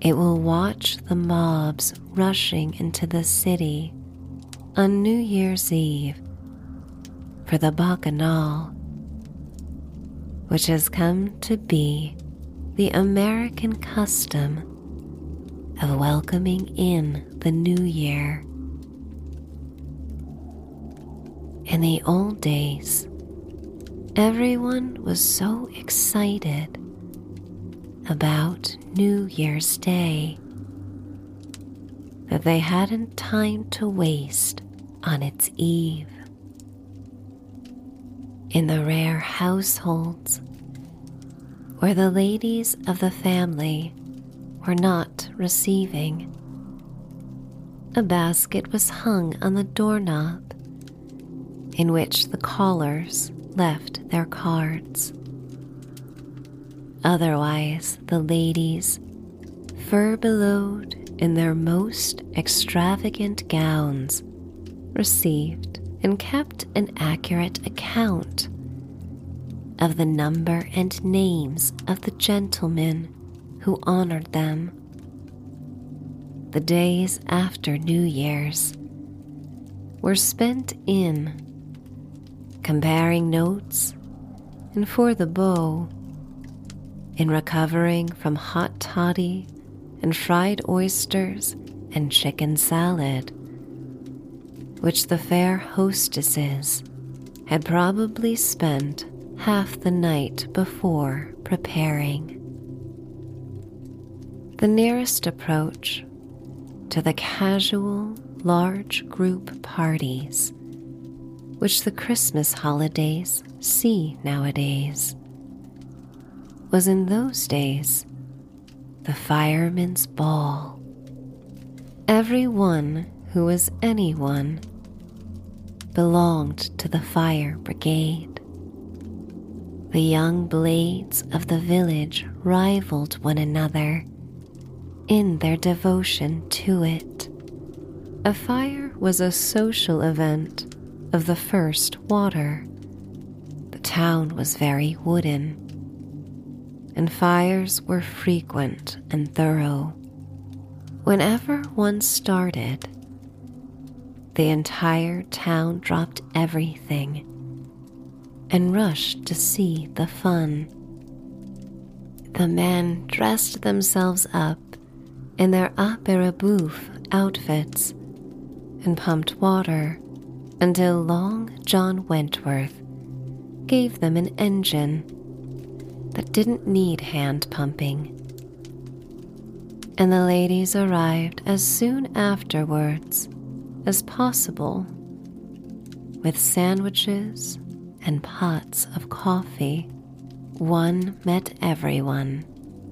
it 0.00 0.16
will 0.16 0.40
watch 0.40 0.96
the 0.96 1.14
mobs 1.14 1.94
rushing 2.08 2.74
into 2.74 3.06
the 3.06 3.22
city 3.22 3.94
on 4.76 5.02
New 5.02 5.16
Year's 5.16 5.72
Eve 5.72 6.20
for 7.46 7.56
the 7.58 7.70
Bacchanal 7.70 8.72
which 10.52 10.66
has 10.66 10.90
come 10.90 11.38
to 11.40 11.56
be 11.56 12.14
the 12.74 12.90
American 12.90 13.74
custom 13.74 14.58
of 15.80 15.98
welcoming 15.98 16.66
in 16.76 17.24
the 17.38 17.50
new 17.50 17.82
year. 17.82 18.44
In 21.72 21.80
the 21.80 22.02
old 22.04 22.42
days, 22.42 23.08
everyone 24.14 25.02
was 25.02 25.26
so 25.26 25.70
excited 25.74 26.76
about 28.10 28.76
New 28.94 29.24
Year's 29.24 29.78
Day 29.78 30.38
that 32.26 32.42
they 32.42 32.58
hadn't 32.58 33.16
time 33.16 33.70
to 33.70 33.88
waste 33.88 34.60
on 35.04 35.22
its 35.22 35.50
eve 35.56 36.10
in 38.50 38.66
the 38.66 38.84
rare 38.84 39.18
households 39.18 40.42
where 41.78 41.94
the 41.94 42.10
ladies 42.10 42.76
of 42.86 42.98
the 42.98 43.10
family 43.10 43.94
were 44.66 44.74
not 44.74 45.30
receiving. 45.36 46.36
A 47.96 48.02
basket 48.02 48.70
was 48.70 48.90
hung 48.90 49.42
on 49.42 49.54
the 49.54 49.64
doorknob 49.64 50.52
in 51.76 51.92
which 51.92 52.28
the 52.28 52.36
callers 52.36 53.30
left 53.56 54.08
their 54.10 54.24
cards. 54.24 55.12
Otherwise, 57.04 57.98
the 58.06 58.18
ladies, 58.18 59.00
furbelowed 59.88 61.20
in 61.20 61.34
their 61.34 61.54
most 61.54 62.22
extravagant 62.36 63.48
gowns, 63.48 64.22
received 64.92 65.80
and 66.02 66.18
kept 66.18 66.66
an 66.74 66.92
accurate 66.98 67.64
account 67.66 68.48
of 69.78 69.96
the 69.96 70.06
number 70.06 70.68
and 70.74 71.02
names 71.04 71.72
of 71.88 72.02
the 72.02 72.10
gentlemen 72.12 73.12
who 73.60 73.80
honored 73.82 74.32
them. 74.32 74.70
The 76.50 76.60
days 76.60 77.18
after 77.28 77.78
New 77.78 78.02
Year's 78.02 78.74
were 80.00 80.14
spent 80.14 80.74
in 80.86 81.51
comparing 82.62 83.30
notes 83.30 83.94
and 84.74 84.88
for 84.88 85.14
the 85.14 85.26
beau, 85.26 85.88
in 87.16 87.30
recovering 87.30 88.08
from 88.08 88.34
hot 88.34 88.80
toddy 88.80 89.46
and 90.02 90.16
fried 90.16 90.60
oysters 90.68 91.52
and 91.94 92.10
chicken 92.10 92.56
salad 92.56 93.32
which 94.82 95.06
the 95.06 95.16
fair 95.16 95.58
hostesses 95.58 96.82
had 97.46 97.64
probably 97.64 98.34
spent 98.34 99.06
half 99.38 99.78
the 99.78 99.90
night 99.92 100.52
before 100.52 101.32
preparing. 101.44 102.40
The 104.58 104.66
nearest 104.66 105.28
approach 105.28 106.04
to 106.90 107.00
the 107.00 107.14
casual 107.14 108.16
large 108.42 109.08
group 109.08 109.62
parties 109.62 110.52
which 111.62 111.82
the 111.82 111.92
Christmas 111.92 112.52
holidays 112.52 113.44
see 113.60 114.18
nowadays 114.24 115.14
was 116.72 116.88
in 116.88 117.06
those 117.06 117.46
days 117.46 118.04
the 119.02 119.14
fireman's 119.14 120.04
ball. 120.04 120.82
Every 122.08 122.48
one 122.48 123.06
who 123.32 123.44
was 123.44 123.70
anyone 123.80 124.58
belonged 125.94 126.76
to 126.80 126.88
the 126.88 127.00
fire 127.00 127.56
brigade. 127.58 128.40
The 129.90 130.00
young 130.00 130.48
blades 130.48 131.22
of 131.30 131.46
the 131.46 131.60
village 131.60 132.26
rivaled 132.42 133.22
one 133.22 133.38
another 133.38 134.04
in 135.06 135.38
their 135.38 135.56
devotion 135.56 136.48
to 136.48 136.82
it. 136.82 137.28
A 138.24 138.34
fire 138.34 138.90
was 138.96 139.20
a 139.20 139.30
social 139.30 140.02
event 140.02 140.71
of 141.12 141.26
the 141.26 141.36
first 141.36 141.98
water. 142.00 142.66
The 143.70 143.78
town 143.78 144.34
was 144.34 144.56
very 144.56 144.96
wooden, 145.04 145.56
and 146.96 147.12
fires 147.12 147.82
were 147.82 148.00
frequent 148.00 148.96
and 149.10 149.34
thorough. 149.34 149.94
Whenever 151.04 151.58
one 151.74 152.00
started, 152.00 152.88
the 154.34 154.48
entire 154.48 155.22
town 155.24 155.80
dropped 155.80 156.22
everything 156.34 157.28
and 158.50 158.74
rushed 158.74 159.26
to 159.26 159.34
see 159.34 159.88
the 159.94 160.06
fun. 160.06 160.68
The 162.32 162.48
men 162.48 163.06
dressed 163.08 163.60
themselves 163.62 164.26
up 164.32 164.58
in 165.36 165.50
their 165.50 165.72
opera 165.76 166.32
bouffe 166.32 166.88
outfits 167.12 167.90
and 168.84 168.96
pumped 168.96 169.34
water 169.36 169.98
until 170.62 171.02
Long 171.02 171.50
John 171.64 172.06
Wentworth 172.06 172.80
gave 173.66 173.98
them 173.98 174.16
an 174.16 174.28
engine 174.38 175.02
that 176.14 176.30
didn't 176.30 176.68
need 176.68 177.00
hand 177.00 177.48
pumping. 177.50 178.16
And 179.98 180.12
the 180.12 180.24
ladies 180.24 180.76
arrived 180.76 181.42
as 181.46 181.64
soon 181.64 182.16
afterwards 182.16 183.28
as 183.86 184.04
possible 184.04 184.86
with 186.22 186.38
sandwiches 186.38 187.58
and 188.06 188.22
pots 188.22 188.86
of 188.94 189.08
coffee. 189.10 189.88
One 190.58 191.18
met 191.24 191.58
everyone 191.60 192.44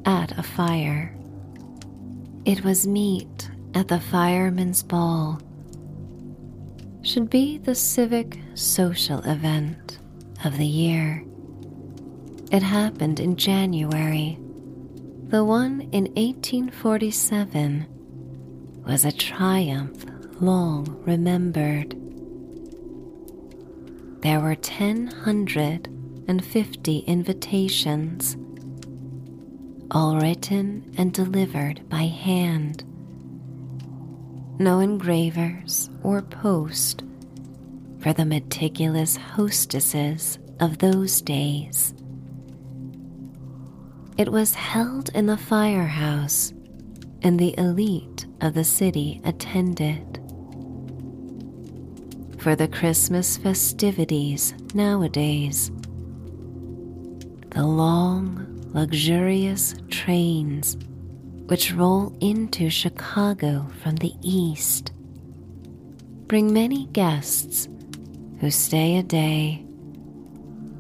at 0.05 0.37
a 0.37 0.43
fire. 0.43 1.17
It 2.45 2.65
was 2.65 2.89
meet 2.89 3.49
at 3.75 3.87
the 3.87 4.01
firemen's 4.01 4.83
ball. 4.83 5.41
Should 7.11 7.29
be 7.29 7.59
the 7.59 7.75
civic 7.75 8.39
social 8.55 9.19
event 9.29 9.99
of 10.45 10.57
the 10.59 10.65
year. 10.65 11.25
It 12.53 12.63
happened 12.63 13.19
in 13.19 13.35
January. 13.35 14.39
The 15.25 15.45
one 15.45 15.81
in 15.91 16.05
1847 16.15 17.89
was 18.87 19.05
a 19.05 19.11
triumph 19.11 20.05
long 20.41 21.03
remembered. 21.05 21.97
There 24.23 24.39
were 24.39 24.55
1,050 24.55 26.99
invitations, 26.99 28.37
all 29.91 30.21
written 30.21 30.95
and 30.97 31.13
delivered 31.13 31.89
by 31.89 32.03
hand. 32.03 32.85
No 34.61 34.81
engravers 34.81 35.89
or 36.03 36.21
post 36.21 37.03
for 37.99 38.13
the 38.13 38.27
meticulous 38.27 39.17
hostesses 39.17 40.39
of 40.61 40.77
those 40.77 41.23
days. 41.23 41.95
It 44.19 44.31
was 44.31 44.53
held 44.53 45.09
in 45.15 45.25
the 45.25 45.39
firehouse, 45.39 46.53
and 47.23 47.41
the 47.41 47.55
elite 47.57 48.27
of 48.43 48.53
the 48.53 48.65
city 48.65 49.23
attended 49.25 50.21
for 52.37 52.55
the 52.55 52.69
Christmas 52.69 53.39
festivities 53.39 54.53
nowadays. 54.75 55.71
The 57.49 57.67
long, 57.67 58.47
luxurious 58.75 59.75
trains 59.89 60.77
which 61.51 61.75
roll 61.75 62.17
into 62.21 62.71
Chicago 62.71 63.67
from 63.83 63.97
the 63.97 64.15
east 64.23 64.93
bring 66.29 66.53
many 66.53 66.87
guests 66.93 67.69
who 68.39 68.49
stay 68.53 68.99
a 68.99 69.03
day 69.03 69.61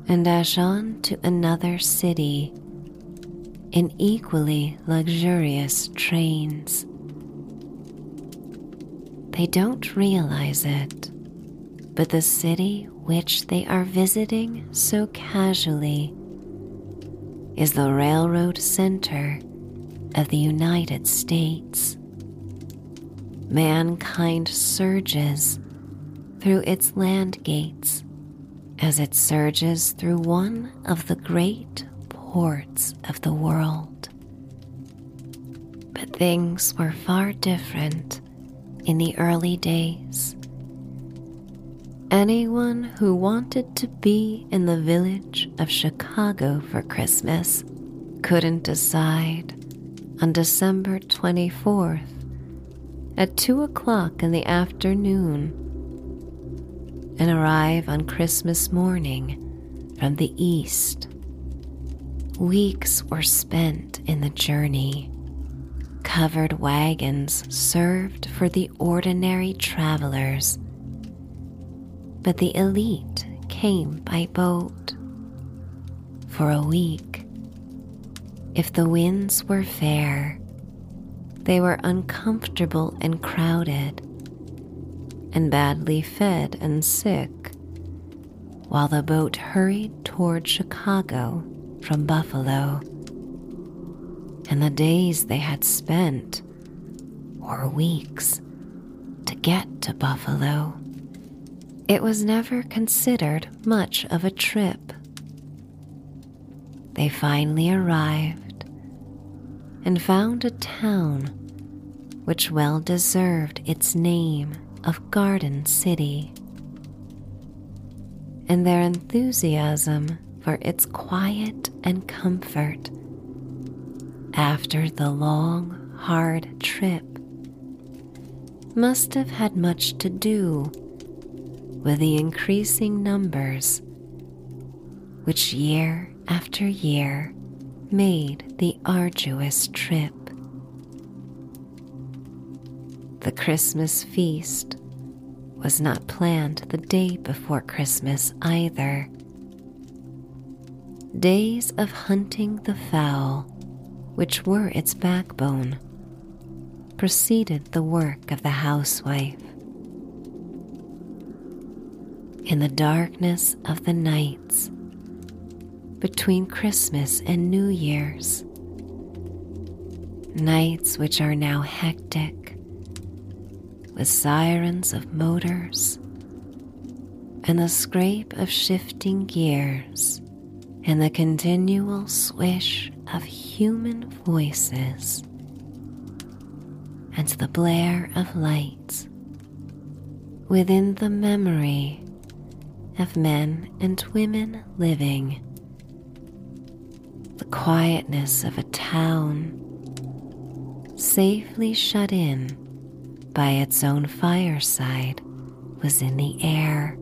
and 0.06 0.24
dash 0.24 0.58
on 0.58 1.02
to 1.02 1.18
another 1.24 1.76
city 1.76 2.52
in 3.72 3.92
equally 3.98 4.78
luxurious 4.86 5.88
trains. 5.96 6.86
They 9.30 9.48
don't 9.48 9.96
realize 9.96 10.64
it 10.64 11.10
but 11.96 12.10
the 12.10 12.22
city 12.22 12.84
which 12.92 13.48
they 13.48 13.66
are 13.66 13.82
visiting 13.82 14.72
so 14.72 15.08
casually 15.08 16.14
is 17.56 17.72
the 17.72 17.92
railroad 17.92 18.56
center 18.56 19.40
of 20.14 20.28
the 20.28 20.36
United 20.36 21.06
States. 21.06 21.96
Mankind 23.48 24.48
surges 24.48 25.58
through 26.40 26.62
its 26.66 26.96
land 26.96 27.42
gates 27.42 28.04
as 28.78 28.98
it 28.98 29.14
surges 29.14 29.92
through 29.92 30.18
one 30.18 30.72
of 30.86 31.06
the 31.06 31.16
great 31.16 31.84
ports 32.08 32.94
of 33.08 33.20
the 33.20 33.32
world. 33.32 34.08
But 35.92 36.16
things 36.16 36.74
were 36.78 36.92
far 36.92 37.32
different 37.32 38.20
in 38.84 38.98
the 38.98 39.16
early 39.18 39.56
days 39.56 40.36
Anyone 42.10 42.82
who 42.82 43.14
wanted 43.14 43.76
to 43.76 43.86
be 43.86 44.44
in 44.50 44.66
the 44.66 44.80
village 44.80 45.48
of 45.60 45.70
Chicago 45.70 46.58
for 46.58 46.82
Christmas 46.82 47.62
couldn't 48.22 48.64
decide 48.64 49.54
on 50.20 50.32
December 50.32 50.98
24th 50.98 52.06
at 53.16 53.36
2 53.36 53.62
o'clock 53.62 54.22
in 54.22 54.30
the 54.32 54.44
afternoon 54.46 55.56
and 57.18 57.30
arrive 57.30 57.88
on 57.88 58.06
Christmas 58.06 58.72
morning 58.72 59.94
from 59.98 60.16
the 60.16 60.32
east. 60.36 61.08
Weeks 62.38 63.02
were 63.04 63.22
spent 63.22 64.00
in 64.06 64.20
the 64.20 64.30
journey. 64.30 65.10
Covered 66.02 66.58
wagons 66.60 67.44
served 67.54 68.26
for 68.26 68.48
the 68.48 68.70
ordinary 68.78 69.52
travelers 69.54 70.58
but 72.22 72.36
the 72.36 72.54
elite 72.56 73.26
came 73.48 73.96
by 74.00 74.28
boat. 74.32 74.94
For 76.28 76.50
a 76.50 76.62
week, 76.62 77.09
if 78.54 78.72
the 78.72 78.88
winds 78.88 79.44
were 79.44 79.62
fair, 79.62 80.38
they 81.34 81.60
were 81.60 81.78
uncomfortable 81.82 82.96
and 83.00 83.22
crowded, 83.22 84.00
and 85.32 85.50
badly 85.50 86.02
fed 86.02 86.56
and 86.60 86.84
sick, 86.84 87.30
while 88.68 88.88
the 88.88 89.02
boat 89.02 89.36
hurried 89.36 90.04
toward 90.04 90.46
Chicago 90.46 91.44
from 91.82 92.06
Buffalo. 92.06 92.80
And 94.48 94.62
the 94.62 94.70
days 94.70 95.26
they 95.26 95.38
had 95.38 95.64
spent, 95.64 96.42
or 97.40 97.68
weeks, 97.68 98.40
to 99.26 99.34
get 99.34 99.82
to 99.82 99.94
Buffalo 99.94 100.80
it 101.90 102.04
was 102.04 102.24
never 102.24 102.62
considered 102.62 103.48
much 103.66 104.04
of 104.10 104.24
a 104.24 104.30
trip. 104.30 104.92
They 106.92 107.08
finally 107.08 107.70
arrived 107.70 108.64
and 109.84 110.00
found 110.00 110.44
a 110.44 110.50
town 110.50 111.26
which 112.24 112.50
well 112.50 112.80
deserved 112.80 113.62
its 113.64 113.94
name 113.94 114.52
of 114.84 115.10
Garden 115.10 115.66
City. 115.66 116.32
And 118.48 118.66
their 118.66 118.80
enthusiasm 118.80 120.18
for 120.40 120.58
its 120.60 120.86
quiet 120.86 121.70
and 121.84 122.06
comfort 122.06 122.90
after 124.34 124.88
the 124.88 125.10
long, 125.10 125.94
hard 125.98 126.60
trip 126.60 127.04
must 128.74 129.14
have 129.14 129.30
had 129.30 129.56
much 129.56 129.98
to 129.98 130.08
do 130.08 130.70
with 131.82 131.98
the 131.98 132.16
increasing 132.16 133.02
numbers, 133.02 133.82
which 135.24 135.52
year 135.52 136.09
after 136.30 136.64
year 136.64 137.34
made 137.90 138.56
the 138.58 138.78
arduous 138.86 139.66
trip. 139.72 140.14
The 143.20 143.32
Christmas 143.32 144.04
feast 144.04 144.76
was 145.56 145.80
not 145.80 146.06
planned 146.06 146.58
the 146.68 146.78
day 146.78 147.16
before 147.16 147.60
Christmas 147.60 148.32
either. 148.42 149.10
Days 151.18 151.72
of 151.72 151.90
hunting 151.90 152.56
the 152.62 152.76
fowl, 152.76 153.42
which 154.14 154.46
were 154.46 154.68
its 154.68 154.94
backbone, 154.94 155.78
preceded 156.96 157.72
the 157.72 157.82
work 157.82 158.30
of 158.30 158.42
the 158.42 158.50
housewife 158.50 159.42
in 162.44 162.60
the 162.60 162.68
darkness 162.68 163.56
of 163.64 163.84
the 163.84 163.92
nights 163.92 164.70
between 166.00 166.46
Christmas 166.46 167.20
and 167.26 167.50
New 167.50 167.68
Year's. 167.68 168.42
Nights 170.34 170.96
which 170.98 171.20
are 171.20 171.34
now 171.34 171.60
hectic 171.60 172.56
with 173.92 174.08
sirens 174.08 174.92
of 174.92 175.12
motors 175.12 175.98
and 177.44 177.58
the 177.58 177.68
scrape 177.68 178.32
of 178.38 178.48
shifting 178.50 179.26
gears 179.26 180.22
and 180.84 181.02
the 181.02 181.10
continual 181.10 182.08
swish 182.08 182.90
of 183.12 183.22
human 183.22 184.08
voices 184.10 185.22
and 187.16 187.28
the 187.28 187.48
blare 187.48 188.10
of 188.16 188.34
lights 188.34 189.06
within 190.48 190.94
the 190.94 191.10
memory 191.10 192.02
of 192.98 193.16
men 193.16 193.70
and 193.80 194.02
women 194.12 194.64
living, 194.78 195.42
quietness 197.50 198.44
of 198.44 198.58
a 198.58 198.62
town 198.64 199.56
safely 200.96 201.72
shut 201.72 202.12
in 202.12 202.56
by 203.32 203.50
its 203.50 203.82
own 203.82 204.06
fireside 204.06 205.20
was 205.82 206.02
in 206.02 206.16
the 206.16 206.42
air, 206.42 206.96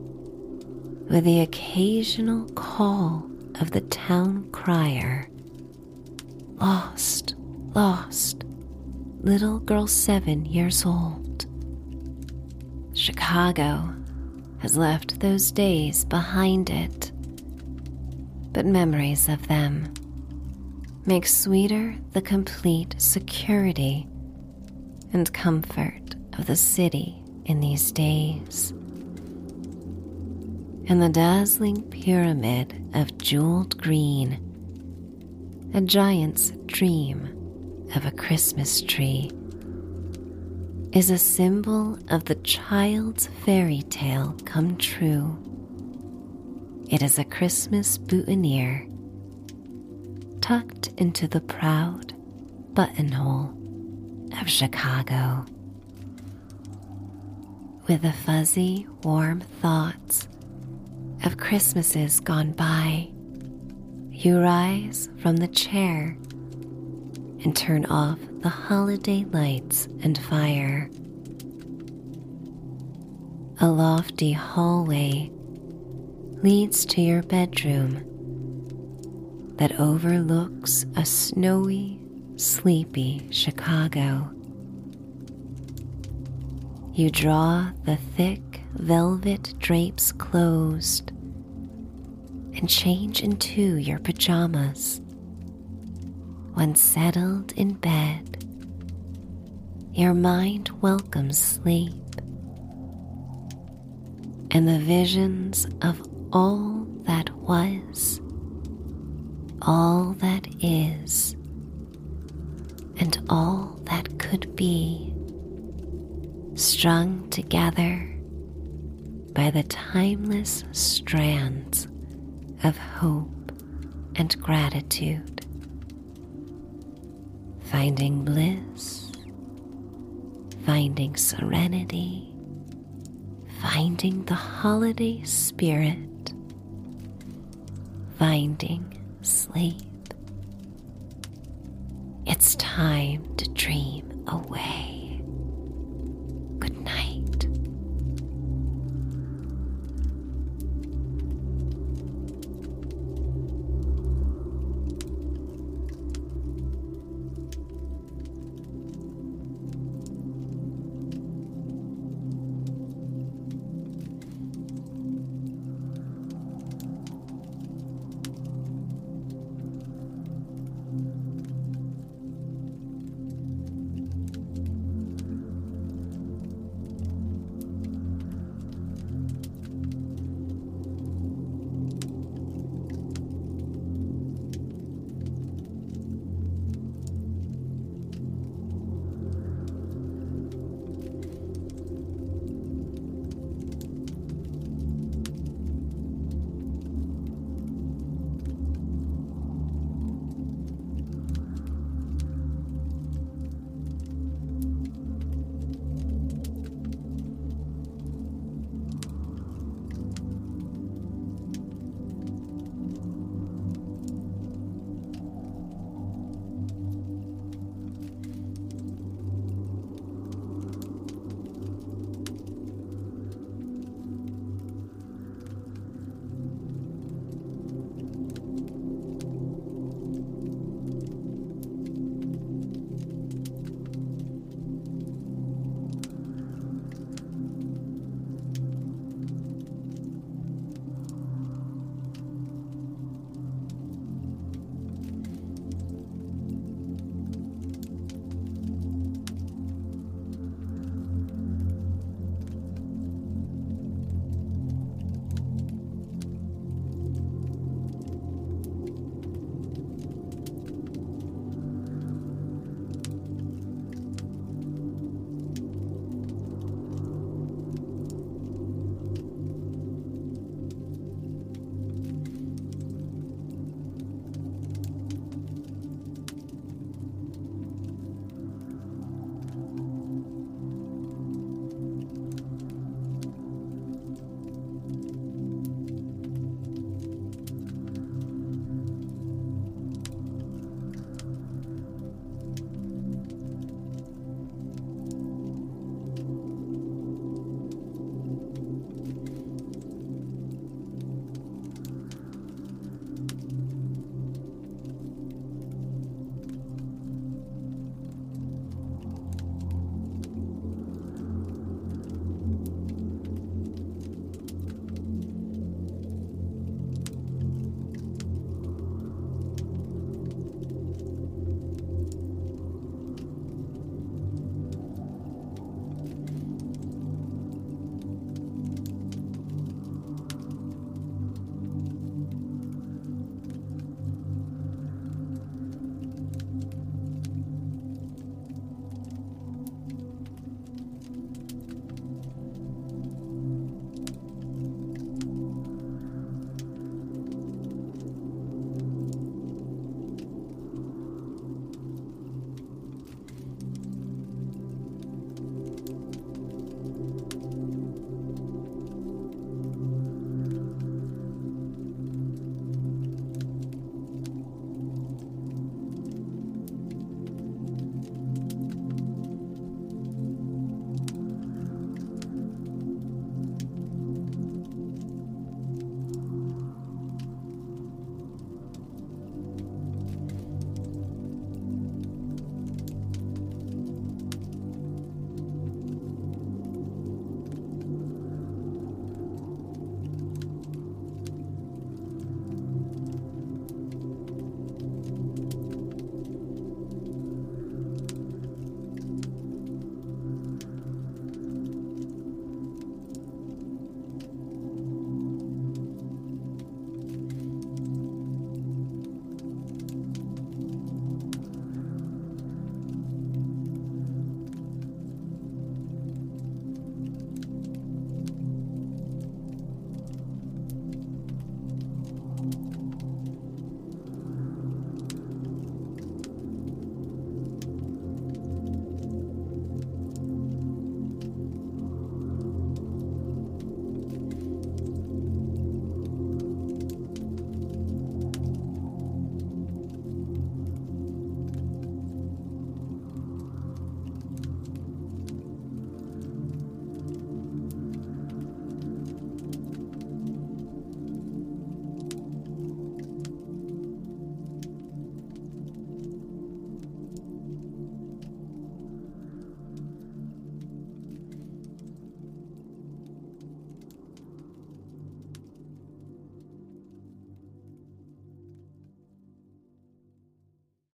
with 1.10 1.24
the 1.24 1.40
occasional 1.40 2.48
call 2.50 3.28
of 3.60 3.72
the 3.72 3.80
town 3.82 4.48
crier 4.52 5.28
Lost, 6.60 7.36
lost, 7.74 8.42
little 9.20 9.60
girl 9.60 9.86
seven 9.86 10.44
years 10.44 10.84
old. 10.84 11.46
Chicago 12.94 13.94
has 14.58 14.76
left 14.76 15.20
those 15.20 15.52
days 15.52 16.04
behind 16.04 16.68
it, 16.68 17.12
but 18.52 18.66
memories 18.66 19.28
of 19.28 19.46
them 19.46 19.92
make 21.08 21.26
sweeter 21.26 21.96
the 22.12 22.20
complete 22.20 22.94
security 22.98 24.06
and 25.14 25.32
comfort 25.32 26.14
of 26.34 26.44
the 26.44 26.54
city 26.54 27.16
in 27.46 27.60
these 27.60 27.90
days. 27.92 28.72
And 30.86 31.02
the 31.02 31.08
dazzling 31.08 31.80
pyramid 31.84 32.90
of 32.92 33.16
jeweled 33.16 33.80
green, 33.80 34.38
a 35.72 35.80
giant's 35.80 36.50
dream 36.66 37.86
of 37.94 38.04
a 38.04 38.10
Christmas 38.10 38.82
tree, 38.82 39.30
is 40.92 41.08
a 41.08 41.16
symbol 41.16 41.98
of 42.10 42.26
the 42.26 42.34
child's 42.34 43.28
fairy 43.46 43.80
tale 43.88 44.36
come 44.44 44.76
true. 44.76 45.38
It 46.90 47.02
is 47.02 47.18
a 47.18 47.24
Christmas 47.24 47.96
boutonniere 47.96 48.87
tucked 50.48 50.88
into 50.96 51.28
the 51.28 51.42
proud 51.42 52.14
buttonhole 52.72 53.52
of 54.40 54.48
Chicago. 54.48 55.44
With 57.86 58.00
the 58.00 58.14
fuzzy, 58.14 58.86
warm 59.02 59.42
thoughts 59.42 60.26
of 61.22 61.36
Christmases 61.36 62.20
gone 62.20 62.52
by, 62.52 63.10
you 64.10 64.40
rise 64.40 65.10
from 65.18 65.36
the 65.36 65.48
chair 65.48 66.16
and 67.44 67.54
turn 67.54 67.84
off 67.84 68.18
the 68.40 68.48
holiday 68.48 69.26
lights 69.30 69.84
and 70.02 70.16
fire. 70.16 70.88
A 73.60 73.68
lofty 73.68 74.32
hallway 74.32 75.30
leads 76.42 76.86
to 76.86 77.02
your 77.02 77.22
bedroom 77.22 78.07
that 79.58 79.78
overlooks 79.80 80.86
a 80.96 81.04
snowy, 81.04 82.00
sleepy 82.36 83.28
Chicago. 83.30 84.30
You 86.92 87.10
draw 87.10 87.70
the 87.84 87.96
thick 88.16 88.62
velvet 88.74 89.54
drapes 89.58 90.12
closed 90.12 91.10
and 92.54 92.68
change 92.68 93.22
into 93.22 93.76
your 93.76 93.98
pajamas. 93.98 95.00
When 96.54 96.74
settled 96.74 97.52
in 97.52 97.74
bed, 97.74 98.44
your 99.92 100.14
mind 100.14 100.70
welcomes 100.80 101.38
sleep, 101.38 101.94
and 104.50 104.68
the 104.68 104.78
visions 104.80 105.66
of 105.82 106.00
all 106.32 106.86
that 107.02 107.30
was, 107.30 108.20
all 109.62 110.14
that 110.18 110.46
is, 110.62 111.34
and 112.98 113.18
all 113.28 113.78
that 113.84 114.18
could 114.18 114.54
be, 114.56 115.14
strung 116.54 117.28
together 117.30 118.14
by 119.32 119.50
the 119.50 119.62
timeless 119.64 120.64
strands 120.72 121.86
of 122.64 122.76
hope 122.76 123.52
and 124.16 124.40
gratitude 124.42 125.38
finding 127.70 128.24
bliss, 128.24 129.12
finding 130.64 131.14
serenity, 131.16 132.32
finding 133.60 134.24
the 134.24 134.34
holiday 134.34 135.22
spirit, 135.24 136.32
finding 138.18 138.97
sleep. 139.22 139.82
It's 142.26 142.54
time 142.56 143.34
to 143.36 143.48
dream 143.50 144.24
away. 144.28 144.97